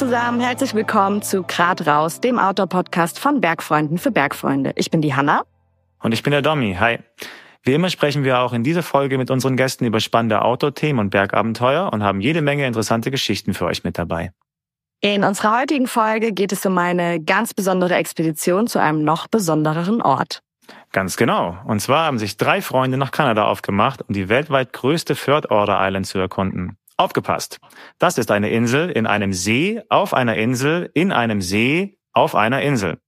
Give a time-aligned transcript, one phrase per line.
[0.00, 4.72] zusammen, herzlich willkommen zu Grad raus, dem Outdoor-Podcast von Bergfreunden für Bergfreunde.
[4.76, 5.42] Ich bin die Hanna.
[6.02, 6.74] Und ich bin der Domi.
[6.80, 7.00] Hi.
[7.64, 11.10] Wie immer sprechen wir auch in dieser Folge mit unseren Gästen über spannende Outdoor-Themen und
[11.10, 14.32] Bergabenteuer und haben jede Menge interessante Geschichten für euch mit dabei.
[15.02, 20.00] In unserer heutigen Folge geht es um eine ganz besondere Expedition zu einem noch besondereren
[20.00, 20.40] Ort.
[20.92, 21.58] Ganz genau.
[21.66, 25.78] Und zwar haben sich drei Freunde nach Kanada aufgemacht, um die weltweit größte Third Order
[25.78, 26.78] Island zu erkunden.
[27.00, 27.60] Aufgepasst.
[27.98, 32.60] Das ist eine Insel in einem See, auf einer Insel, in einem See, auf einer
[32.60, 32.98] Insel.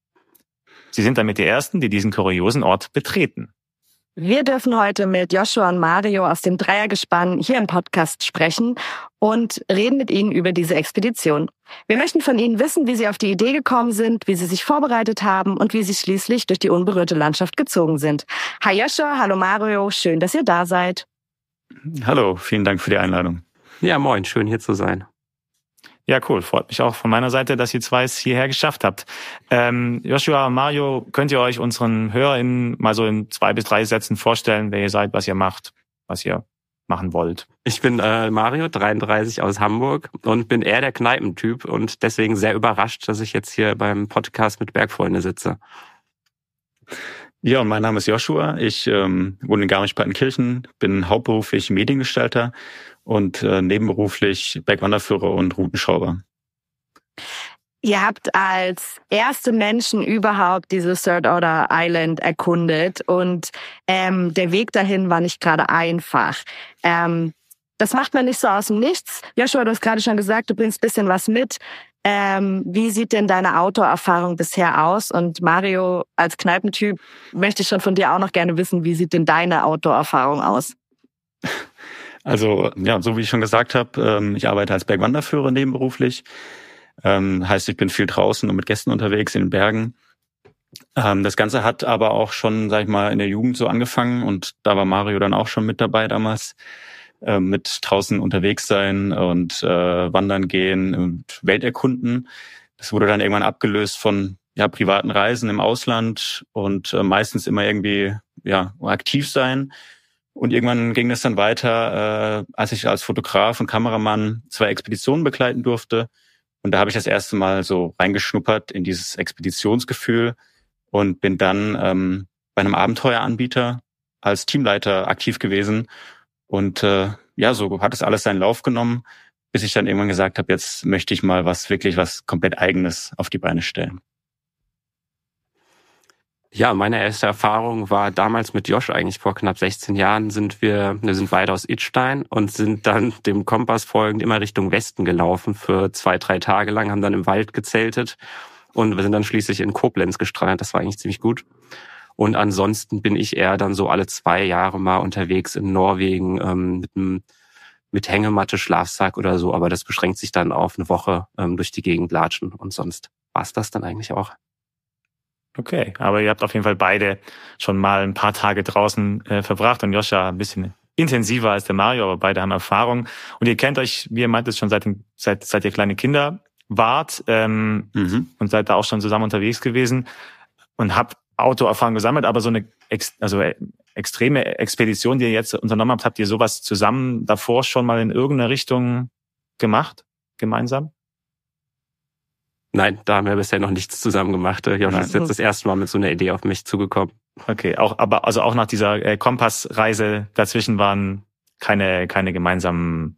[0.91, 3.53] Sie sind damit die Ersten, die diesen kuriosen Ort betreten.
[4.15, 8.77] Wir dürfen heute mit Joshua und Mario aus dem Dreiergespann hier im Podcast sprechen
[9.19, 11.51] und reden mit ihnen über diese Expedition.
[11.87, 14.65] Wir möchten von ihnen wissen, wie sie auf die Idee gekommen sind, wie sie sich
[14.65, 18.25] vorbereitet haben und wie sie schließlich durch die unberührte Landschaft gezogen sind.
[18.65, 21.05] Hi Joshua, hallo Mario, schön, dass ihr da seid.
[22.07, 23.43] Hallo, vielen Dank für die Einladung.
[23.83, 25.05] Ja, moin, schön hier zu sein.
[26.07, 26.41] Ja, cool.
[26.41, 29.07] Freut mich auch von meiner Seite, dass ihr zwei es hierher geschafft habt.
[29.51, 34.17] Ähm, Joshua, Mario, könnt ihr euch unseren HörerInnen mal so in zwei bis drei Sätzen
[34.17, 35.73] vorstellen, wer ihr seid, was ihr macht,
[36.07, 36.45] was ihr
[36.87, 37.49] machen wollt?
[37.65, 42.55] Ich bin äh, Mario, 33 aus Hamburg und bin eher der Kneipentyp und deswegen sehr
[42.55, 45.59] überrascht, dass ich jetzt hier beim Podcast mit Bergfreunde sitze.
[47.45, 48.57] Ja, und mein Name ist Joshua.
[48.59, 52.53] Ich ähm, wohne in Garmisch-Partenkirchen, bin hauptberuflich Mediengestalter
[53.05, 56.23] und äh, nebenberuflich Bergwanderführer und Routenschrauber.
[57.85, 63.51] Ihr habt als erste Menschen überhaupt diese Third Order Island erkundet und
[63.89, 66.45] ähm, der Weg dahin war nicht gerade einfach.
[66.85, 67.33] Ähm,
[67.79, 69.21] das macht man nicht so aus dem Nichts.
[69.37, 71.57] Joshua, du hast gerade schon gesagt, du bringst bisschen was mit.
[72.05, 75.11] Ähm, wie sieht denn deine Outdoor-Erfahrung bisher aus?
[75.11, 77.01] Und Mario, als Kneipentyp,
[77.33, 80.75] möchte ich schon von dir auch noch gerne wissen, wie sieht denn deine Outdoor-Erfahrung aus?
[82.25, 86.25] Also ja, so wie ich schon gesagt habe, ähm, ich arbeite als Bergwanderführer nebenberuflich.
[87.03, 89.95] Ähm, heißt, ich bin viel draußen und mit Gästen unterwegs in den Bergen.
[90.97, 94.23] Ähm, das Ganze hat aber auch schon, sag ich mal, in der Jugend so angefangen
[94.23, 96.55] und da war Mario dann auch schon mit dabei damals.
[97.25, 102.29] Mit draußen unterwegs sein und äh, wandern gehen und Welt erkunden.
[102.79, 107.65] Das wurde dann irgendwann abgelöst von ja, privaten Reisen im Ausland und äh, meistens immer
[107.65, 109.73] irgendwie ja aktiv sein.
[110.35, 115.25] Und irgendwann ging das dann weiter, äh, als ich als Fotograf und Kameramann zwei Expeditionen
[115.25, 116.09] begleiten durfte.
[116.63, 120.35] Und da habe ich das erste Mal so reingeschnuppert in dieses Expeditionsgefühl
[120.91, 123.81] und bin dann ähm, bei einem Abenteueranbieter
[124.21, 125.89] als Teamleiter aktiv gewesen.
[126.47, 129.05] Und äh, ja, so hat es alles seinen Lauf genommen,
[129.53, 133.13] bis ich dann irgendwann gesagt habe, jetzt möchte ich mal was wirklich was komplett eigenes
[133.17, 134.01] auf die Beine stellen.
[136.55, 140.99] Ja, meine erste Erfahrung war damals mit Josh eigentlich vor knapp 16 Jahren sind wir,
[141.01, 145.55] wir sind beide aus Itstein und sind dann dem Kompass folgend immer Richtung Westen gelaufen
[145.55, 148.19] für zwei, drei Tage lang, haben dann im Wald gezeltet
[148.75, 150.61] und wir sind dann schließlich in Koblenz gestrandet.
[150.61, 151.47] Das war eigentlich ziemlich gut.
[152.17, 156.81] Und ansonsten bin ich eher dann so alle zwei Jahre mal unterwegs in Norwegen ähm,
[156.81, 157.23] mit
[157.93, 161.71] mit Hängematte, Schlafsack oder so, aber das beschränkt sich dann auf eine Woche ähm, durch
[161.71, 164.33] die Gegend latschen und sonst war's das dann eigentlich auch.
[165.57, 167.19] Okay, aber ihr habt auf jeden Fall beide
[167.59, 171.75] schon mal ein paar Tage draußen äh, verbracht und Joscha ein bisschen intensiver als der
[171.75, 173.07] Mario, aber beide haben Erfahrung.
[173.41, 174.87] Und ihr kennt euch, wie ihr meint, es schon seit,
[175.17, 178.29] seit, seit ihr kleine Kinder wart ähm, mhm.
[178.39, 180.07] und seid da auch schon zusammen unterwegs gewesen
[180.77, 183.55] und habt Autoerfahrung gesammelt, aber so eine ex also äh,
[183.95, 188.11] extreme Expedition, die ihr jetzt unternommen habt, habt ihr sowas zusammen davor schon mal in
[188.11, 189.11] irgendeiner Richtung
[189.59, 190.05] gemacht,
[190.39, 190.93] gemeinsam?
[192.73, 194.67] Nein, da haben wir bisher noch nichts zusammen gemacht.
[194.67, 197.13] Josh ist jetzt das erste Mal mit so einer Idee auf mich zugekommen.
[197.47, 201.25] Okay, auch, aber also auch nach dieser äh, Kompassreise dazwischen waren
[201.61, 203.17] keine, keine gemeinsamen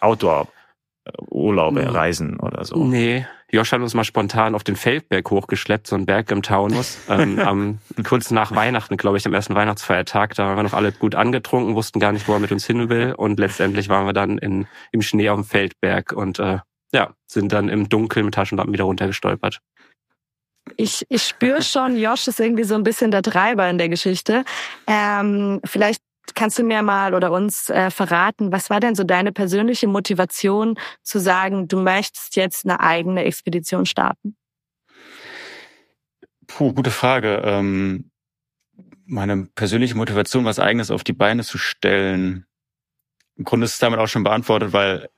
[0.00, 2.82] Outdoor-Urlaube, Reisen oder so.
[2.84, 6.98] Nee, Josh hat uns mal spontan auf den Feldberg hochgeschleppt, so ein Berg im Taunus,
[7.10, 10.34] ähm, am, kurz nach Weihnachten, glaube ich, am ersten Weihnachtsfeiertag.
[10.34, 12.88] Da waren wir noch alle gut angetrunken, wussten gar nicht, wo er mit uns hin
[12.88, 13.12] will.
[13.16, 16.58] Und letztendlich waren wir dann in, im Schnee auf dem Feldberg und äh,
[16.92, 19.60] ja, sind dann im Dunkeln mit Taschenlampen wieder runtergestolpert.
[20.76, 24.44] Ich, ich spüre schon, Josh ist irgendwie so ein bisschen der Treiber in der Geschichte.
[24.86, 26.02] Ähm, vielleicht
[26.34, 30.78] kannst du mir mal oder uns äh, verraten, was war denn so deine persönliche Motivation
[31.02, 34.36] zu sagen, du möchtest jetzt eine eigene Expedition starten?
[36.46, 37.42] Puh, gute Frage.
[37.44, 38.10] Ähm,
[39.06, 42.46] meine persönliche Motivation, was eigenes auf die Beine zu stellen.
[43.36, 45.08] Im Grunde ist es damit auch schon beantwortet, weil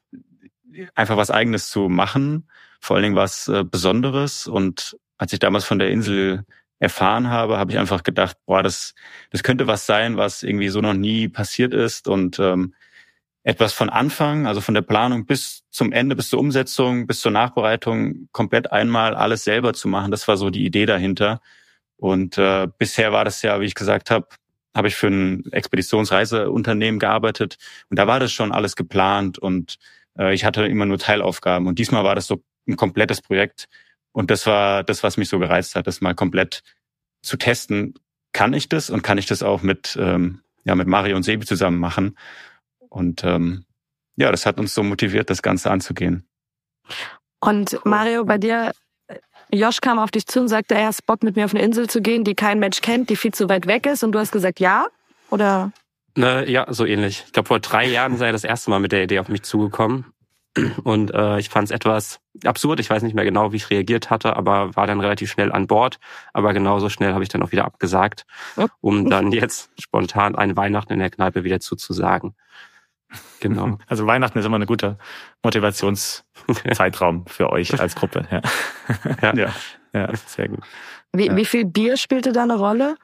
[0.94, 2.48] einfach was eigenes zu machen,
[2.80, 4.46] vor allen Dingen was äh, Besonderes.
[4.46, 6.44] Und als ich damals von der Insel
[6.78, 8.94] erfahren habe, habe ich einfach gedacht, boah, das,
[9.30, 12.08] das könnte was sein, was irgendwie so noch nie passiert ist.
[12.08, 12.74] Und ähm,
[13.44, 17.30] etwas von Anfang, also von der Planung bis zum Ende, bis zur Umsetzung, bis zur
[17.30, 20.10] Nachbereitung komplett einmal alles selber zu machen.
[20.10, 21.40] Das war so die Idee dahinter.
[21.96, 24.28] Und äh, bisher war das ja, wie ich gesagt habe,
[24.74, 27.58] habe ich für ein Expeditionsreiseunternehmen gearbeitet
[27.90, 29.78] und da war das schon alles geplant und
[30.18, 33.66] ich hatte immer nur Teilaufgaben und diesmal war das so ein komplettes Projekt
[34.12, 36.62] und das war das, was mich so gereizt hat, das mal komplett
[37.22, 37.94] zu testen.
[38.32, 41.46] Kann ich das und kann ich das auch mit ähm, ja mit Mario und Sebi
[41.46, 42.16] zusammen machen
[42.88, 43.64] und ähm,
[44.16, 46.24] ja, das hat uns so motiviert, das Ganze anzugehen.
[47.40, 48.72] Und Mario, bei dir,
[49.52, 51.88] Josh kam auf dich zu und sagte, er hat Bock mit mir auf eine Insel
[51.88, 54.02] zu gehen, die kein Mensch kennt, die viel zu weit weg ist.
[54.04, 54.86] Und du hast gesagt, ja?
[55.30, 55.72] Oder?
[56.16, 57.24] Ne, ja, so ähnlich.
[57.26, 59.42] Ich glaube, vor drei Jahren sei er das erste Mal mit der Idee auf mich
[59.42, 60.06] zugekommen.
[60.84, 62.78] Und äh, ich fand es etwas absurd.
[62.78, 65.66] Ich weiß nicht mehr genau, wie ich reagiert hatte, aber war dann relativ schnell an
[65.66, 65.98] Bord.
[66.32, 68.24] Aber genauso schnell habe ich dann auch wieder abgesagt,
[68.80, 72.34] um dann jetzt spontan ein Weihnachten in der Kneipe wieder zuzusagen.
[73.40, 73.78] Genau.
[73.86, 74.98] Also Weihnachten ist immer ein guter
[75.42, 78.26] Motivationszeitraum für euch als Gruppe.
[78.30, 78.40] Ja.
[79.22, 79.34] ja.
[79.34, 79.54] ja.
[79.92, 80.60] ja, sehr gut.
[81.12, 81.36] Wie, ja.
[81.36, 82.96] wie viel Bier spielte da eine Rolle?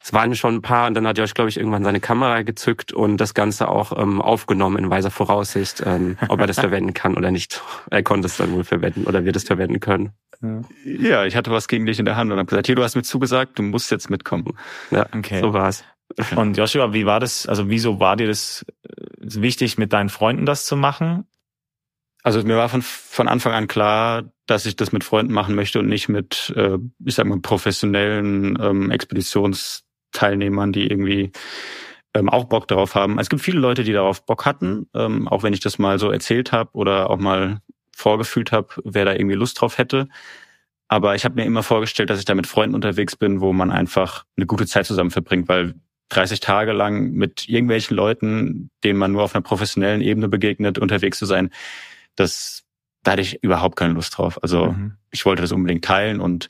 [0.00, 2.92] Es waren schon ein paar und dann hat Josh, glaube ich, irgendwann seine Kamera gezückt
[2.92, 7.16] und das Ganze auch ähm, aufgenommen in weiser Voraussicht, ähm, ob er das verwenden kann
[7.16, 7.62] oder nicht.
[7.90, 10.12] Er konnte es dann wohl verwenden oder wird es verwenden können.
[10.84, 12.94] Ja, ich hatte was gegen dich in der Hand und habe gesagt, hier, du hast
[12.94, 14.56] mir zugesagt, du musst jetzt mitkommen.
[14.90, 15.40] Ja, okay.
[15.40, 15.84] so war es.
[16.36, 17.46] Und Joshua, wie war das?
[17.46, 21.24] Also wieso war dir das äh, wichtig, mit deinen Freunden das zu machen?
[22.22, 25.78] Also mir war von, von Anfang an klar, dass ich das mit Freunden machen möchte
[25.78, 28.90] und nicht mit, äh, ich sag mal, professionellen ähm,
[30.08, 31.32] Expeditionsteilnehmern, die irgendwie
[32.14, 33.18] ähm, auch Bock darauf haben.
[33.18, 36.10] Es gibt viele Leute, die darauf Bock hatten, ähm, auch wenn ich das mal so
[36.10, 37.60] erzählt habe oder auch mal
[37.94, 40.08] vorgefühlt habe, wer da irgendwie Lust drauf hätte.
[40.88, 43.70] Aber ich habe mir immer vorgestellt, dass ich da mit Freunden unterwegs bin, wo man
[43.70, 45.74] einfach eine gute Zeit zusammen verbringt, weil
[46.10, 51.18] 30 Tage lang mit irgendwelchen Leuten, denen man nur auf einer professionellen Ebene begegnet, unterwegs
[51.18, 51.50] zu sein,
[52.16, 52.64] das,
[53.02, 54.42] da hatte ich überhaupt keine Lust drauf.
[54.42, 54.96] Also mhm.
[55.10, 56.48] ich wollte das unbedingt teilen und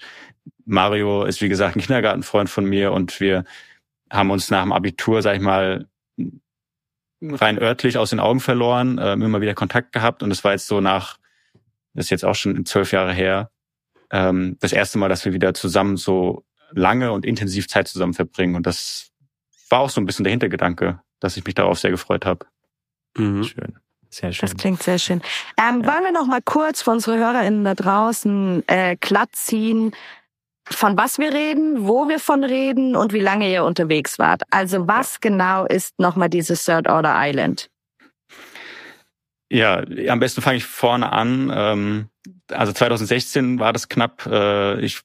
[0.64, 3.44] Mario ist, wie gesagt, ein Kindergartenfreund von mir und wir
[4.10, 5.86] haben uns nach dem Abitur, sag ich mal,
[7.20, 10.66] rein örtlich aus den Augen verloren, äh, immer wieder Kontakt gehabt und es war jetzt
[10.66, 11.18] so nach,
[11.94, 13.50] das ist jetzt auch schon zwölf Jahre her,
[14.10, 18.54] ähm, das erste Mal, dass wir wieder zusammen so lange und intensiv Zeit zusammen verbringen
[18.54, 19.10] und das
[19.70, 22.46] war auch so ein bisschen der Hintergedanke, dass ich mich darauf sehr gefreut habe.
[23.16, 23.44] Mhm.
[23.44, 23.78] Schön.
[24.10, 24.48] Sehr schön.
[24.48, 25.20] Das klingt sehr schön.
[25.58, 25.92] Ähm, ja.
[25.92, 29.92] Wollen wir noch mal kurz für unsere HörerInnen da draußen äh, glatt ziehen,
[30.70, 34.42] von was wir reden, wo wir von reden und wie lange ihr unterwegs wart.
[34.50, 35.18] Also was ja.
[35.20, 37.70] genau ist nochmal dieses Third Order Island?
[39.50, 41.50] Ja, am besten fange ich vorne an.
[41.54, 42.08] Ähm,
[42.50, 44.26] also 2016 war das knapp.
[44.26, 45.00] Äh, ich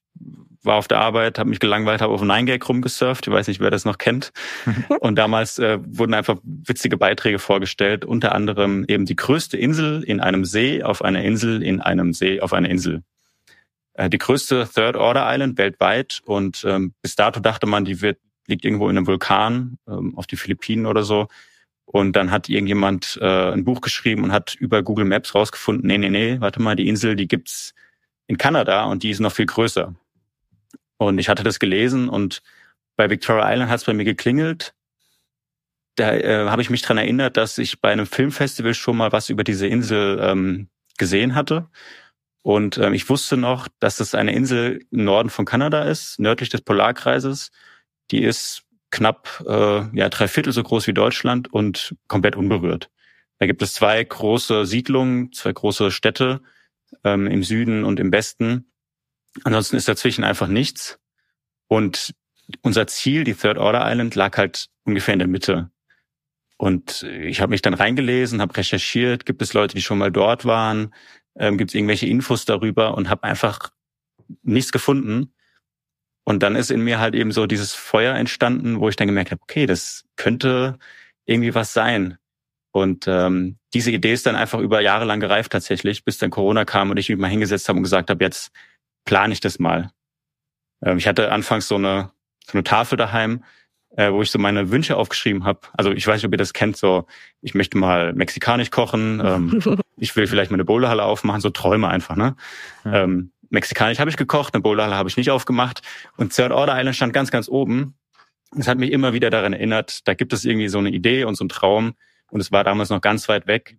[0.64, 3.28] war auf der Arbeit, habe mich gelangweilt, habe auf Nine Gag rumgesurft.
[3.28, 4.32] Ich weiß nicht, wer das noch kennt.
[5.00, 10.20] Und damals äh, wurden einfach witzige Beiträge vorgestellt, unter anderem eben die größte Insel in
[10.20, 13.04] einem See auf einer Insel in einem See auf einer Insel.
[13.94, 18.18] Äh, die größte Third Order Island weltweit und ähm, bis dato dachte man, die wird
[18.48, 21.28] liegt irgendwo in einem Vulkan ähm, auf die Philippinen oder so.
[21.86, 25.98] Und dann hat irgendjemand äh, ein Buch geschrieben und hat über Google Maps rausgefunden, nee,
[25.98, 27.74] nee, nee, warte mal, die Insel, die gibt's
[28.28, 29.94] in Kanada und die ist noch viel größer.
[30.98, 32.42] Und ich hatte das gelesen und
[32.96, 34.74] bei Victoria Island hat es bei mir geklingelt.
[35.96, 39.30] Da äh, habe ich mich dran erinnert, dass ich bei einem Filmfestival schon mal was
[39.30, 41.70] über diese Insel ähm, gesehen hatte.
[42.44, 46.50] Und ähm, ich wusste noch, dass das eine Insel im Norden von Kanada ist, nördlich
[46.50, 47.52] des Polarkreises.
[48.12, 52.92] Die ist knapp äh, ja drei Viertel so groß wie Deutschland und komplett unberührt.
[53.40, 56.42] Da gibt es zwei große Siedlungen, zwei große Städte
[57.04, 58.72] ähm, im Süden und im Westen.
[59.46, 61.00] Ansonsten ist dazwischen einfach nichts.
[61.68, 62.14] Und
[62.62, 65.72] unser Ziel, die Third Order Island, lag halt ungefähr in der Mitte.
[66.58, 70.46] Und ich habe mich dann reingelesen, habe recherchiert, gibt es Leute, die schon mal dort
[70.46, 70.94] waren,
[71.38, 73.72] ähm, gibt es irgendwelche Infos darüber und habe einfach
[74.42, 75.34] nichts gefunden.
[76.26, 79.32] Und dann ist in mir halt eben so dieses Feuer entstanden, wo ich dann gemerkt
[79.32, 80.80] habe, okay, das könnte
[81.26, 82.18] irgendwie was sein.
[82.72, 86.66] Und ähm, diese Idee ist dann einfach über Jahre lang gereift tatsächlich, bis dann Corona
[86.66, 88.52] kam und ich mich mal hingesetzt habe und gesagt habe, jetzt
[89.06, 89.92] plane ich das mal.
[90.84, 92.12] Ähm, ich hatte anfangs so eine,
[92.46, 93.44] so eine Tafel daheim,
[93.96, 95.60] äh, wo ich so meine Wünsche aufgeschrieben habe.
[95.74, 97.06] Also ich weiß nicht, ob ihr das kennt, so
[97.42, 102.16] ich möchte mal mexikanisch kochen, ähm, ich will vielleicht meine Bowlerhalle aufmachen, so Träume einfach,
[102.16, 102.36] ne?
[102.86, 103.04] Ja.
[103.04, 105.82] Ähm, mexikanisch habe ich gekocht, eine Bowlerhalle habe ich nicht aufgemacht
[106.18, 107.96] und Third Order Island stand ganz, ganz oben.
[108.58, 111.36] Es hat mich immer wieder daran erinnert, da gibt es irgendwie so eine Idee und
[111.36, 111.94] so einen Traum
[112.32, 113.78] und es war damals noch ganz weit weg.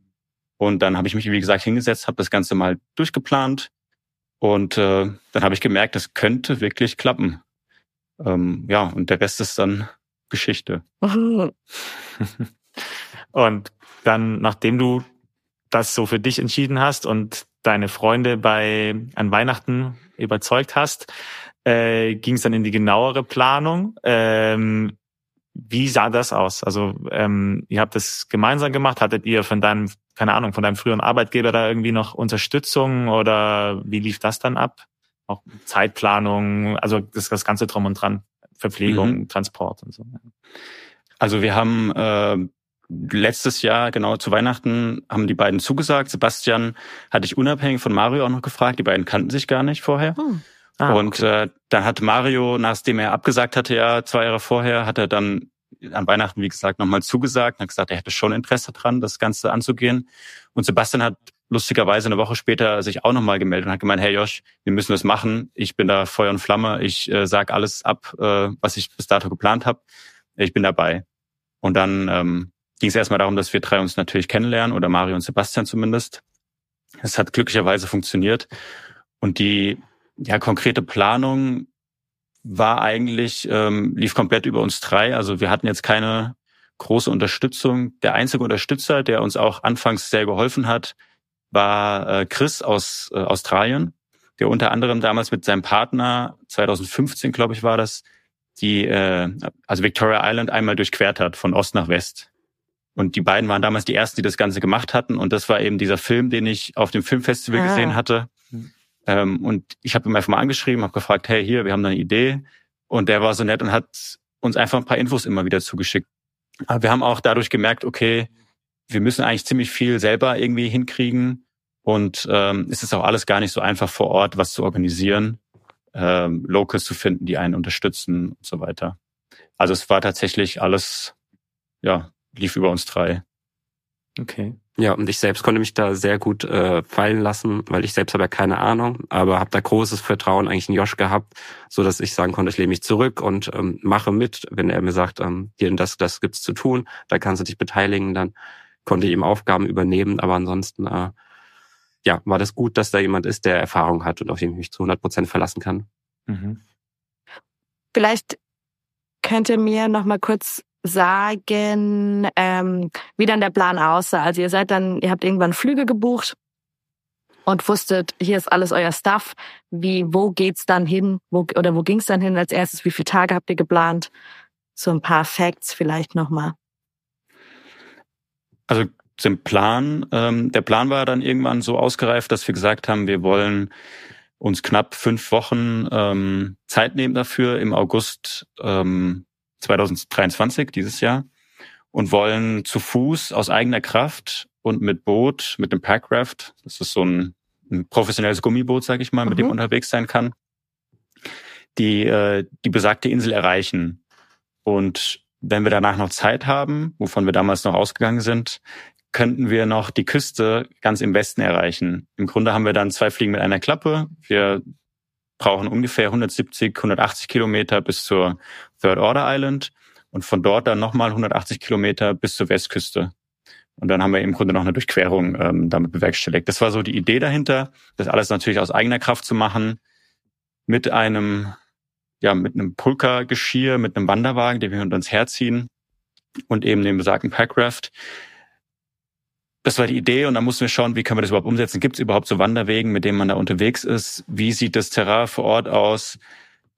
[0.56, 3.72] Und dann habe ich mich, wie gesagt, hingesetzt, habe das Ganze mal durchgeplant,
[4.44, 7.40] und äh, dann habe ich gemerkt, das könnte wirklich klappen.
[8.22, 9.88] Ähm, ja, und der Rest ist dann
[10.28, 10.82] Geschichte.
[13.30, 13.72] und
[14.04, 15.04] dann, nachdem du
[15.70, 21.12] das so für dich entschieden hast und deine Freunde bei an Weihnachten überzeugt hast,
[21.64, 23.96] äh, ging es dann in die genauere Planung.
[24.04, 24.96] Ähm,
[25.54, 26.62] wie sah das aus?
[26.64, 29.00] Also ähm, ihr habt das gemeinsam gemacht.
[29.00, 33.82] Hattet ihr von deinem, keine Ahnung, von deinem früheren Arbeitgeber da irgendwie noch Unterstützung oder
[33.84, 34.84] wie lief das dann ab?
[35.26, 38.24] Auch Zeitplanung, also das, das ganze drum und dran,
[38.64, 39.28] Verpflegung, mhm.
[39.28, 40.06] Transport und so.
[41.18, 42.36] Also wir haben äh,
[42.88, 46.08] letztes Jahr, genau zu Weihnachten, haben die beiden zugesagt.
[46.08, 46.74] Sebastian
[47.10, 48.78] hatte ich unabhängig von Mario auch noch gefragt.
[48.78, 50.16] Die beiden kannten sich gar nicht vorher.
[50.16, 50.40] Hm.
[50.78, 51.42] Ah, und okay.
[51.42, 55.50] äh, dann hat Mario, nachdem er abgesagt hatte, ja zwei Jahre vorher, hat er dann
[55.92, 59.18] an Weihnachten, wie gesagt, nochmal zugesagt und hat gesagt, er hätte schon Interesse dran, das
[59.18, 60.08] Ganze anzugehen.
[60.54, 61.18] Und Sebastian hat
[61.48, 64.92] lustigerweise eine Woche später sich auch nochmal gemeldet und hat gemeint, hey Josh, wir müssen
[64.92, 65.50] das machen.
[65.54, 66.82] Ich bin da Feuer und Flamme.
[66.82, 69.80] Ich äh, sag alles ab, äh, was ich bis dato geplant habe.
[70.36, 71.04] Ich bin dabei.
[71.60, 75.14] Und dann ähm, ging es erstmal darum, dass wir drei uns natürlich kennenlernen oder Mario
[75.14, 76.22] und Sebastian zumindest.
[77.02, 78.48] Es hat glücklicherweise funktioniert.
[79.20, 79.78] Und die
[80.16, 81.66] ja, konkrete Planung
[82.42, 85.16] war eigentlich, ähm, lief komplett über uns drei.
[85.16, 86.36] Also wir hatten jetzt keine
[86.78, 87.98] große Unterstützung.
[88.00, 90.94] Der einzige Unterstützer, der uns auch anfangs sehr geholfen hat,
[91.54, 93.94] war äh, Chris aus äh, Australien,
[94.38, 98.02] der unter anderem damals mit seinem Partner, 2015 glaube ich war das,
[98.60, 99.30] die, äh,
[99.66, 102.30] also Victoria Island einmal durchquert hat, von Ost nach West.
[102.94, 105.16] Und die beiden waren damals die ersten, die das Ganze gemacht hatten.
[105.16, 107.66] Und das war eben dieser Film, den ich auf dem Filmfestival ah.
[107.66, 108.28] gesehen hatte.
[109.06, 111.88] Ähm, und ich habe ihn einfach mal angeschrieben, habe gefragt, hey, hier, wir haben da
[111.90, 112.42] eine Idee.
[112.86, 116.06] Und der war so nett und hat uns einfach ein paar Infos immer wieder zugeschickt.
[116.66, 118.28] Aber wir haben auch dadurch gemerkt, okay,
[118.88, 121.43] wir müssen eigentlich ziemlich viel selber irgendwie hinkriegen.
[121.84, 125.38] Und ähm, es ist auch alles gar nicht so einfach vor Ort, was zu organisieren,
[125.92, 128.98] ähm, Locals zu finden, die einen unterstützen und so weiter.
[129.58, 131.14] Also es war tatsächlich alles,
[131.82, 133.22] ja, lief über uns drei.
[134.18, 134.54] Okay.
[134.76, 138.14] Ja, und ich selbst konnte mich da sehr gut äh, fallen lassen, weil ich selbst
[138.14, 141.34] habe ja keine Ahnung, aber habe da großes Vertrauen eigentlich in Josh gehabt,
[141.68, 144.80] so dass ich sagen konnte, ich lehne mich zurück und ähm, mache mit, wenn er
[144.82, 148.14] mir sagt, ähm, hier und das, das gibt's zu tun, da kannst du dich beteiligen,
[148.14, 148.34] dann
[148.84, 151.10] konnte ich ihm Aufgaben übernehmen, aber ansonsten äh,
[152.06, 154.56] ja, war das gut, dass da jemand ist, der Erfahrung hat und auf den ich
[154.56, 155.86] mich zu 100 Prozent verlassen kann.
[156.26, 156.62] Mhm.
[157.94, 158.38] Vielleicht
[159.22, 164.22] könnt ihr mir noch mal kurz sagen, ähm, wie dann der Plan aussah.
[164.22, 166.34] Also ihr seid dann, ihr habt irgendwann Flüge gebucht
[167.44, 169.32] und wusstet, hier ist alles euer Stuff.
[169.70, 171.20] Wie, wo geht's dann hin?
[171.30, 172.84] Wo, oder wo ging's dann hin als erstes?
[172.84, 174.10] Wie viele Tage habt ihr geplant?
[174.74, 176.52] So ein paar Facts vielleicht nochmal.
[178.66, 180.06] Also zum Plan.
[180.12, 183.70] Ähm, der Plan war dann irgendwann so ausgereift, dass wir gesagt haben, wir wollen
[184.38, 189.26] uns knapp fünf Wochen ähm, Zeit nehmen dafür im August ähm,
[189.60, 191.24] 2023, dieses Jahr,
[191.90, 196.92] und wollen zu Fuß aus eigener Kraft und mit Boot, mit dem Packraft, das ist
[196.92, 197.34] so ein,
[197.70, 199.28] ein professionelles Gummiboot, sage ich mal, mhm.
[199.30, 199.52] mit dem mhm.
[199.52, 200.34] unterwegs sein kann,
[201.78, 204.04] die, äh, die besagte Insel erreichen.
[204.64, 208.60] Und wenn wir danach noch Zeit haben, wovon wir damals noch ausgegangen sind,
[209.14, 212.08] könnten wir noch die Küste ganz im Westen erreichen.
[212.16, 214.08] Im Grunde haben wir dann zwei Fliegen mit einer Klappe.
[214.26, 214.60] Wir
[215.38, 218.38] brauchen ungefähr 170, 180 Kilometer bis zur
[218.82, 219.70] Third Order Island
[220.10, 223.12] und von dort dann nochmal 180 Kilometer bis zur Westküste.
[223.76, 226.48] Und dann haben wir im Grunde noch eine Durchquerung ähm, damit bewerkstelligt.
[226.48, 229.78] Das war so die Idee dahinter, das alles natürlich aus eigener Kraft zu machen,
[230.66, 231.54] mit einem,
[232.20, 235.68] ja, mit einem Pulka-Geschirr, mit einem Wanderwagen, den wir hinter uns herziehen
[236.48, 237.92] und eben dem besagten Packraft.
[239.64, 241.80] Das war die Idee und dann mussten wir schauen, wie können wir das überhaupt umsetzen.
[241.80, 244.22] Gibt es überhaupt so Wanderwegen, mit denen man da unterwegs ist?
[244.26, 246.18] Wie sieht das Terrain vor Ort aus?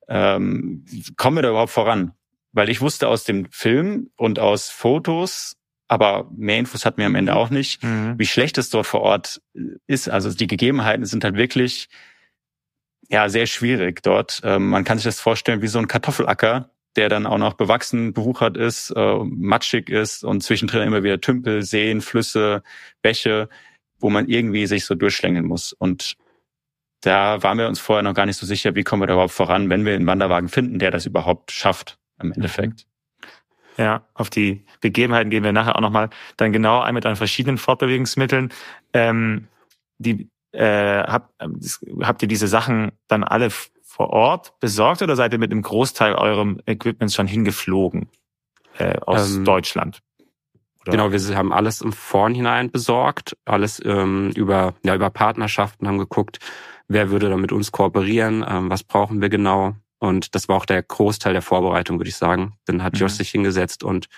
[0.09, 0.85] Ähm,
[1.17, 2.13] kommen wir da überhaupt voran?
[2.53, 5.57] Weil ich wusste aus dem Film und aus Fotos,
[5.89, 8.15] aber mehr Infos hatten wir am Ende auch nicht, mhm.
[8.19, 9.43] wie schlecht es dort vor Ort
[9.89, 10.09] ist.
[10.09, 11.89] Also die Gegebenheiten sind halt wirklich
[13.09, 14.43] ja sehr schwierig dort.
[14.45, 18.13] Ähm, man kann sich das vorstellen wie so ein Kartoffelacker, der dann auch noch bewachsen,
[18.13, 22.63] bewuchert ist, äh, matschig ist und zwischendrin immer wieder Tümpel, Seen, Flüsse,
[23.03, 23.49] Bäche,
[23.99, 25.73] wo man irgendwie sich so durchschlängeln muss.
[25.73, 26.17] Und
[27.01, 29.33] da waren wir uns vorher noch gar nicht so sicher, wie kommen wir da überhaupt
[29.33, 32.87] voran, wenn wir einen Wanderwagen finden, der das überhaupt schafft im Endeffekt.
[33.77, 37.59] Ja, auf die Begebenheiten gehen wir nachher auch nochmal dann genau ein mit an verschiedenen
[37.59, 38.53] Fortbewegungsmitteln.
[38.95, 39.49] Ähm,
[39.99, 41.35] die, äh, habt,
[42.01, 43.51] habt ihr diese Sachen dann alle
[43.97, 48.09] vor Ort besorgt oder seid ihr mit einem Großteil eurem Equipments schon hingeflogen
[48.77, 50.03] äh, aus ähm, Deutschland?
[50.83, 50.91] Oder?
[50.91, 56.41] Genau, wir haben alles im Vornhinein besorgt, alles ähm, über, ja, über Partnerschaften haben geguckt,
[56.89, 59.75] wer würde da mit uns kooperieren, ähm, was brauchen wir genau.
[59.99, 62.59] Und das war auch der Großteil der Vorbereitung, würde ich sagen.
[62.67, 62.99] Dann hat mhm.
[62.99, 64.09] Josh sich hingesetzt und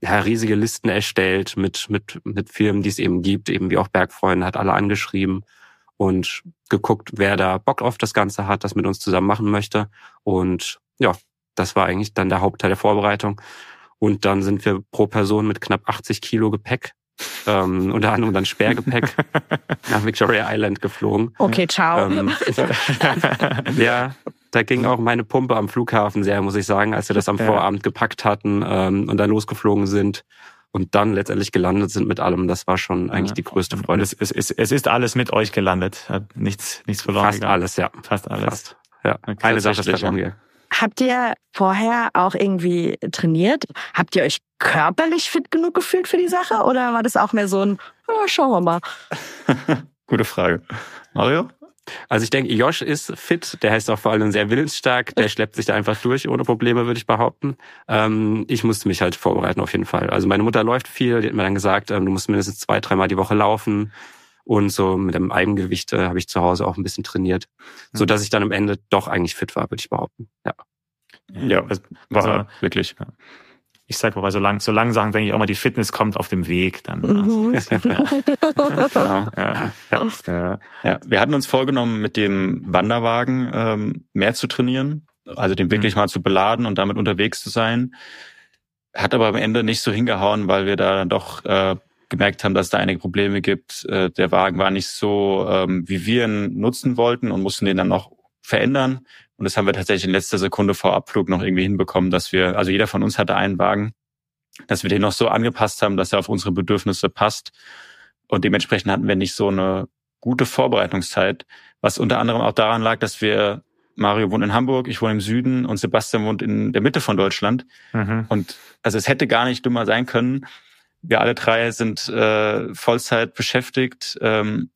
[0.00, 3.88] ja, riesige Listen erstellt mit, mit, mit Firmen, die es eben gibt, eben wie auch
[3.88, 5.44] Bergfreunde, hat alle angeschrieben
[6.02, 9.88] und geguckt, wer da Bock auf das Ganze hat, das mit uns zusammen machen möchte.
[10.24, 11.12] Und ja,
[11.54, 13.40] das war eigentlich dann der Hauptteil der Vorbereitung.
[14.00, 16.94] Und dann sind wir pro Person mit knapp 80 Kilo Gepäck,
[17.46, 19.14] ähm, unter anderem dann Sperrgepäck,
[19.90, 21.36] nach Victoria Island geflogen.
[21.38, 22.10] Okay, ciao.
[22.10, 22.32] Ähm,
[23.76, 24.16] ja,
[24.50, 27.38] da ging auch meine Pumpe am Flughafen sehr, muss ich sagen, als wir das am.
[27.38, 30.24] Vorabend gepackt hatten ähm, und dann losgeflogen sind
[30.72, 32.48] und dann letztendlich gelandet sind mit allem.
[32.48, 33.34] Das war schon eigentlich ja.
[33.34, 34.02] die größte Freude.
[34.02, 36.08] Es, es, es, es, ist alles mit euch gelandet.
[36.08, 37.26] Hat nichts, nichts verloren.
[37.26, 37.52] Fast gegangen.
[37.52, 37.90] alles, ja.
[38.02, 38.44] Fast alles.
[38.44, 38.76] Fast.
[39.04, 39.18] Ja.
[39.22, 39.36] Okay.
[39.42, 40.34] Eine Sache ist verloren
[40.80, 43.64] Habt ihr vorher auch irgendwie trainiert?
[43.92, 46.64] Habt ihr euch körperlich fit genug gefühlt für die Sache?
[46.64, 48.80] Oder war das auch mehr so ein, oh, schauen wir mal?
[50.06, 50.62] Gute Frage.
[51.12, 51.50] Mario?
[52.08, 55.56] Also ich denke, Josh ist fit, der heißt auch vor allem sehr willensstark, der schleppt
[55.56, 57.56] sich da einfach durch ohne Probleme, würde ich behaupten.
[57.88, 60.10] Ähm, ich musste mich halt vorbereiten auf jeden Fall.
[60.10, 62.80] Also meine Mutter läuft viel, die hat mir dann gesagt, ähm, du musst mindestens zwei,
[62.80, 63.92] dreimal die Woche laufen.
[64.44, 67.48] Und so mit dem Eigengewicht äh, habe ich zu Hause auch ein bisschen trainiert,
[67.92, 70.28] so dass ich dann am Ende doch eigentlich fit war, würde ich behaupten.
[70.44, 70.54] Ja,
[71.32, 71.68] ja
[72.10, 72.96] war also, wirklich.
[72.98, 73.06] Ja
[73.92, 76.16] ich sage mal, so lang, so lang sagen, denke ich auch mal, die Fitness kommt
[76.16, 77.00] auf dem Weg dann.
[77.00, 77.54] Mhm.
[79.36, 80.58] ja, ja, ja.
[80.82, 85.94] ja, wir hatten uns vorgenommen, mit dem Wanderwagen ähm, mehr zu trainieren, also den wirklich
[85.94, 86.00] mhm.
[86.00, 87.94] mal zu beladen und damit unterwegs zu sein.
[88.94, 91.76] Hat aber am Ende nicht so hingehauen, weil wir da dann doch äh,
[92.08, 93.84] gemerkt haben, dass es da einige Probleme gibt.
[93.88, 97.76] Äh, der Wagen war nicht so, ähm, wie wir ihn nutzen wollten und mussten den
[97.76, 98.10] dann noch
[98.42, 99.06] verändern.
[99.36, 102.58] Und das haben wir tatsächlich in letzter Sekunde vor Abflug noch irgendwie hinbekommen, dass wir,
[102.58, 103.94] also jeder von uns hatte einen Wagen,
[104.66, 107.52] dass wir den noch so angepasst haben, dass er auf unsere Bedürfnisse passt.
[108.28, 109.88] Und dementsprechend hatten wir nicht so eine
[110.20, 111.46] gute Vorbereitungszeit,
[111.80, 113.62] was unter anderem auch daran lag, dass wir
[113.94, 117.16] Mario wohnt in Hamburg, ich wohne im Süden und Sebastian wohnt in der Mitte von
[117.16, 117.66] Deutschland.
[117.92, 118.26] Mhm.
[118.28, 120.46] Und also es hätte gar nicht dümmer sein können.
[121.02, 124.18] Wir alle drei sind äh, Vollzeit beschäftigt.
[124.20, 124.70] Ähm,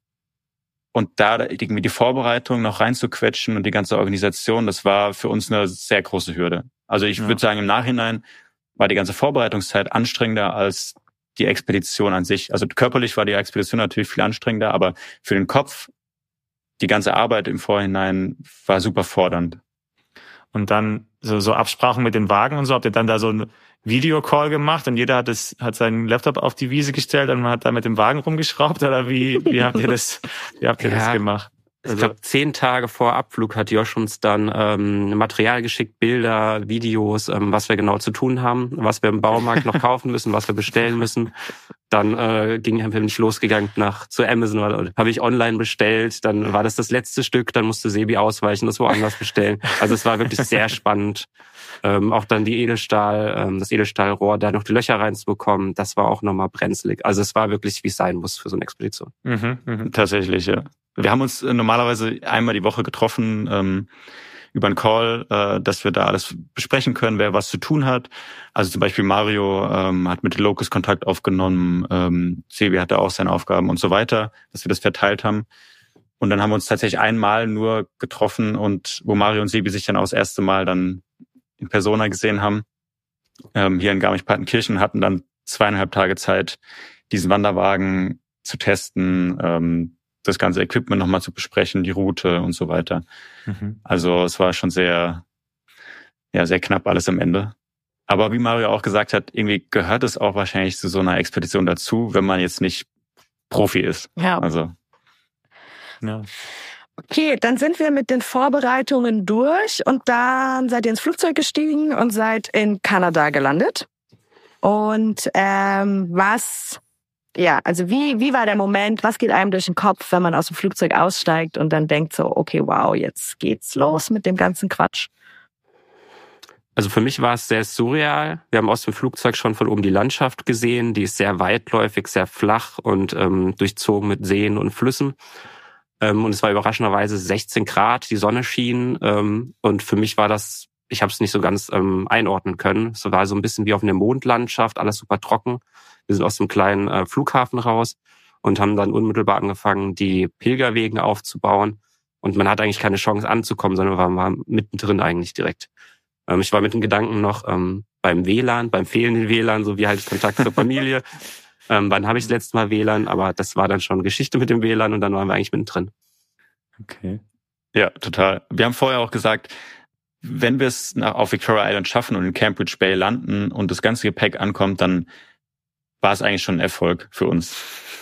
[0.96, 5.52] und da irgendwie die Vorbereitung noch reinzuquetschen und die ganze Organisation, das war für uns
[5.52, 6.64] eine sehr große Hürde.
[6.86, 7.28] Also ich ja.
[7.28, 8.24] würde sagen, im Nachhinein
[8.76, 10.94] war die ganze Vorbereitungszeit anstrengender als
[11.36, 12.50] die Expedition an sich.
[12.50, 15.90] Also körperlich war die Expedition natürlich viel anstrengender, aber für den Kopf,
[16.80, 19.58] die ganze Arbeit im Vorhinein war super fordernd.
[20.54, 23.30] Und dann so, so Absprachen mit den Wagen und so, habt ihr dann da so
[23.30, 23.50] ein
[23.86, 27.52] Videocall gemacht und jeder hat es hat seinen Laptop auf die Wiese gestellt und man
[27.52, 30.20] hat da mit dem Wagen rumgeschraubt oder wie wie habt ihr das
[30.60, 31.50] wie habt ihr ja, das gemacht?
[31.84, 36.68] Also, ich glaube, zehn Tage vor Abflug hat Josh uns dann ähm, Material geschickt, Bilder,
[36.68, 40.32] Videos, ähm, was wir genau zu tun haben, was wir im Baumarkt noch kaufen müssen,
[40.32, 41.32] was wir bestellen müssen.
[41.88, 46.24] Dann äh, ging wir nicht losgegangen nach zu Amazon oder habe ich online bestellt.
[46.24, 47.52] Dann war das das letzte Stück.
[47.52, 49.60] Dann musste Sebi ausweichen, das woanders bestellen.
[49.80, 51.26] Also es war wirklich sehr spannend.
[51.82, 56.06] Ähm, auch dann die Edelstahl, ähm, das Edelstahlrohr, da noch die Löcher reinzubekommen, das war
[56.08, 57.04] auch nochmal brenzlig.
[57.04, 59.12] Also es war wirklich, wie es sein muss für so eine Expedition.
[59.22, 60.64] Mhm, mh, tatsächlich, ja.
[60.96, 63.88] Wir haben uns äh, normalerweise einmal die Woche getroffen ähm,
[64.56, 68.08] über einen Call, äh, dass wir da alles besprechen können, wer was zu tun hat.
[68.54, 73.30] Also zum Beispiel Mario ähm, hat mit Locus Kontakt aufgenommen, ähm, Sebi hatte auch seine
[73.32, 75.44] Aufgaben und so weiter, dass wir das verteilt haben.
[76.18, 79.84] Und dann haben wir uns tatsächlich einmal nur getroffen und wo Mario und Sebi sich
[79.84, 81.02] dann auch das erste Mal dann
[81.58, 82.62] in Persona gesehen haben,
[83.52, 86.56] ähm, hier in Garmisch-Partenkirchen, hatten dann zweieinhalb Tage Zeit,
[87.12, 89.95] diesen Wanderwagen zu testen, ähm,
[90.28, 93.02] das ganze Equipment nochmal zu besprechen, die Route und so weiter.
[93.44, 93.80] Mhm.
[93.84, 95.24] Also es war schon sehr,
[96.32, 97.54] ja, sehr knapp alles am Ende.
[98.06, 101.66] Aber wie Mario auch gesagt hat, irgendwie gehört es auch wahrscheinlich zu so einer Expedition
[101.66, 102.86] dazu, wenn man jetzt nicht
[103.50, 104.08] Profi ist.
[104.16, 104.38] Ja.
[104.38, 104.72] Also.
[106.02, 106.22] Ja.
[106.96, 111.92] Okay, dann sind wir mit den Vorbereitungen durch und dann seid ihr ins Flugzeug gestiegen
[111.92, 113.86] und seid in Kanada gelandet.
[114.60, 116.80] Und ähm, was,
[117.36, 120.34] ja, also wie, wie war der Moment, was geht einem durch den Kopf, wenn man
[120.34, 124.36] aus dem Flugzeug aussteigt und dann denkt so, okay, wow, jetzt geht's los mit dem
[124.36, 125.08] ganzen Quatsch?
[126.74, 128.42] Also für mich war es sehr surreal.
[128.50, 130.92] Wir haben aus dem Flugzeug schon von oben die Landschaft gesehen.
[130.92, 135.14] Die ist sehr weitläufig, sehr flach und ähm, durchzogen mit Seen und Flüssen.
[136.02, 138.98] Ähm, und es war überraschenderweise 16 Grad, die Sonne schien.
[139.00, 142.88] Ähm, und für mich war das, ich habe es nicht so ganz ähm, einordnen können.
[142.88, 145.60] Es war so ein bisschen wie auf einer Mondlandschaft, alles super trocken.
[146.06, 147.96] Wir sind aus dem kleinen äh, Flughafen raus
[148.42, 151.80] und haben dann unmittelbar angefangen, die Pilgerwegen aufzubauen.
[152.20, 155.68] Und man hat eigentlich keine Chance anzukommen, sondern war, war mittendrin eigentlich direkt.
[156.28, 159.86] Ähm, ich war mit den Gedanken noch ähm, beim WLAN, beim fehlenden WLAN, so wie
[159.86, 161.02] halt Kontakt zur Familie.
[161.68, 163.08] Ähm, wann habe ich das letzte Mal WLAN?
[163.08, 165.90] Aber das war dann schon Geschichte mit dem WLAN und dann waren wir eigentlich mittendrin.
[166.80, 167.18] Okay.
[167.74, 168.42] Ja, total.
[168.50, 169.52] Wir haben vorher auch gesagt,
[170.22, 174.06] wenn wir es auf Victoria Island schaffen und in Cambridge Bay landen und das ganze
[174.06, 175.06] Gepäck ankommt, dann
[176.00, 177.56] war es eigentlich schon ein Erfolg für uns.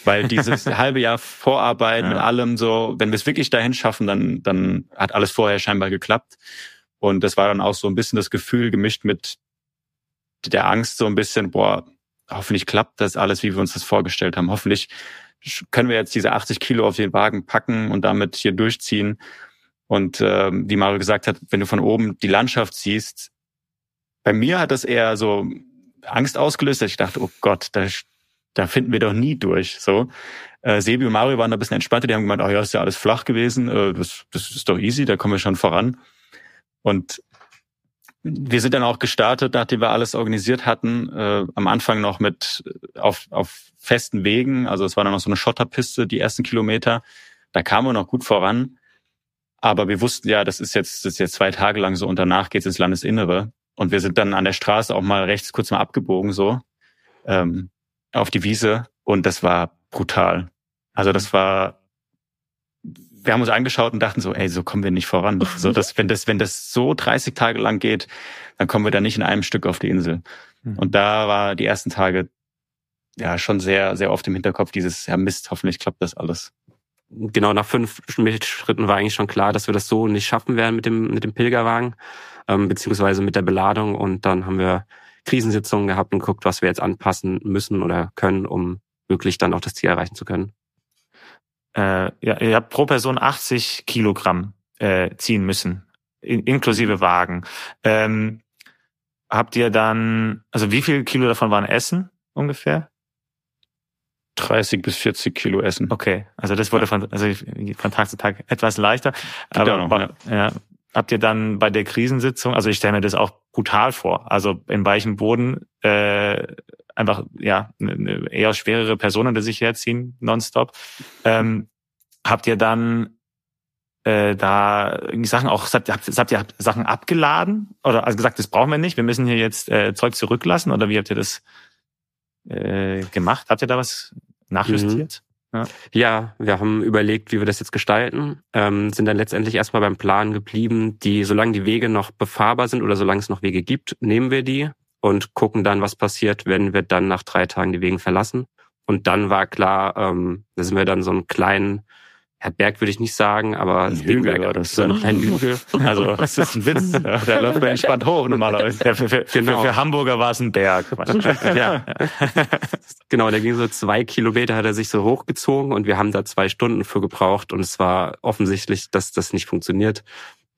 [0.04, 2.11] Weil dieses halbe Jahr Vorarbeit ja.
[2.11, 5.90] mit allem so, wenn wir es wirklich dahin schaffen, dann, dann hat alles vorher scheinbar
[5.90, 6.35] geklappt.
[6.98, 9.37] Und das war dann auch so ein bisschen das Gefühl gemischt mit
[10.46, 11.87] der Angst so ein bisschen, boah,
[12.30, 14.50] hoffentlich klappt das alles, wie wir uns das vorgestellt haben.
[14.50, 14.88] Hoffentlich
[15.70, 19.18] können wir jetzt diese 80 Kilo auf den Wagen packen und damit hier durchziehen.
[19.87, 23.30] Und äh, wie Mario gesagt hat, wenn du von oben die Landschaft siehst,
[24.22, 25.46] bei mir hat das eher so
[26.06, 27.86] Angst ausgelöst, dass ich dachte, oh Gott, da,
[28.54, 29.80] da finden wir doch nie durch.
[29.80, 30.08] So.
[30.62, 32.74] Äh, Sebi und Mario waren da ein bisschen entspannter, die haben gemeint, oh ja, ist
[32.74, 35.98] ja alles flach gewesen, äh, das, das ist doch easy, da kommen wir schon voran.
[36.82, 37.22] Und
[38.22, 42.64] wir sind dann auch gestartet, nachdem wir alles organisiert hatten, äh, am Anfang noch mit
[42.94, 44.66] auf, auf festen Wegen.
[44.66, 47.02] Also es war dann noch so eine Schotterpiste, die ersten Kilometer.
[47.52, 48.78] Da kamen wir noch gut voran.
[49.58, 52.18] Aber wir wussten ja, das ist jetzt, das ist jetzt zwei Tage lang so und
[52.18, 53.52] danach geht's ins Landesinnere.
[53.76, 56.60] Und wir sind dann an der Straße auch mal rechts kurz mal abgebogen, so,
[57.26, 57.70] ähm,
[58.12, 58.87] auf die Wiese.
[59.02, 60.50] Und das war brutal.
[60.92, 61.80] Also das war
[63.24, 65.42] wir haben uns angeschaut und dachten so, ey, so kommen wir nicht voran.
[65.56, 68.06] So, dass, wenn das, wenn das so 30 Tage lang geht,
[68.58, 70.22] dann kommen wir da nicht in einem Stück auf die Insel.
[70.62, 70.78] Mhm.
[70.78, 72.28] Und da war die ersten Tage
[73.16, 76.52] ja schon sehr, sehr oft im Hinterkopf dieses, ja Mist, hoffentlich klappt das alles.
[77.10, 80.74] Genau, nach fünf Schritten war eigentlich schon klar, dass wir das so nicht schaffen werden
[80.74, 81.94] mit dem, mit dem Pilgerwagen,
[82.48, 83.94] ähm, beziehungsweise mit der Beladung.
[83.94, 84.87] Und dann haben wir
[85.24, 89.61] Krisensitzungen gehabt und geguckt, was wir jetzt anpassen müssen oder können, um wirklich dann auch
[89.61, 90.52] das Ziel erreichen zu können
[91.74, 95.87] äh, ja, ihr habt pro Person 80 Kilogramm äh, ziehen müssen,
[96.20, 97.44] in, inklusive Wagen.
[97.83, 98.42] Ähm,
[99.28, 102.90] habt ihr dann, also wie viel Kilo davon waren Essen ungefähr?
[104.37, 105.90] 30 bis 40 Kilo Essen.
[105.90, 107.26] Okay, also das wurde von, also
[107.76, 109.12] von Tag zu Tag etwas leichter.
[109.50, 110.11] Aber noch, ja.
[110.28, 110.52] ja.
[110.94, 114.62] Habt ihr dann bei der Krisensitzung, also ich stelle mir das auch brutal vor, also
[114.68, 116.46] im weichen Boden äh,
[116.94, 120.72] einfach ja eine eher schwerere Person unter sich herziehen, nonstop.
[121.24, 121.68] Ähm,
[122.24, 123.18] habt ihr dann
[124.04, 128.70] äh, da Sachen auch, habt, habt, habt ihr Sachen abgeladen oder also gesagt, das brauchen
[128.70, 131.42] wir nicht, wir müssen hier jetzt äh, Zeug zurücklassen oder wie habt ihr das
[132.48, 133.46] äh, gemacht?
[133.48, 134.14] Habt ihr da was
[134.48, 135.22] nachjustiert?
[135.24, 135.33] Mhm.
[135.54, 135.64] Ja.
[135.92, 139.96] ja, wir haben überlegt, wie wir das jetzt gestalten, ähm, sind dann letztendlich erstmal beim
[139.96, 143.96] Plan geblieben, die, solange die Wege noch befahrbar sind oder solange es noch Wege gibt,
[144.00, 144.68] nehmen wir die
[145.00, 148.46] und gucken dann, was passiert, wenn wir dann nach drei Tagen die Wegen verlassen.
[148.86, 151.82] Und dann war klar, ähm, da sind wir dann so einen kleinen
[152.44, 154.72] ja, Berg würde ich nicht sagen, aber ein Hügel war das.
[154.72, 155.02] Dann.
[155.02, 155.59] Ein Hügel.
[155.78, 156.92] Also das ist ein Witz.
[156.92, 158.85] Der läuft man entspannt hoch normalerweise.
[158.85, 159.62] Ja, für, für, genau.
[159.62, 160.87] für, für Hamburger war es ein Berg.
[161.54, 161.85] ja.
[163.09, 166.24] genau, der ging so zwei Kilometer, hat er sich so hochgezogen und wir haben da
[166.24, 170.04] zwei Stunden für gebraucht und es war offensichtlich, dass das nicht funktioniert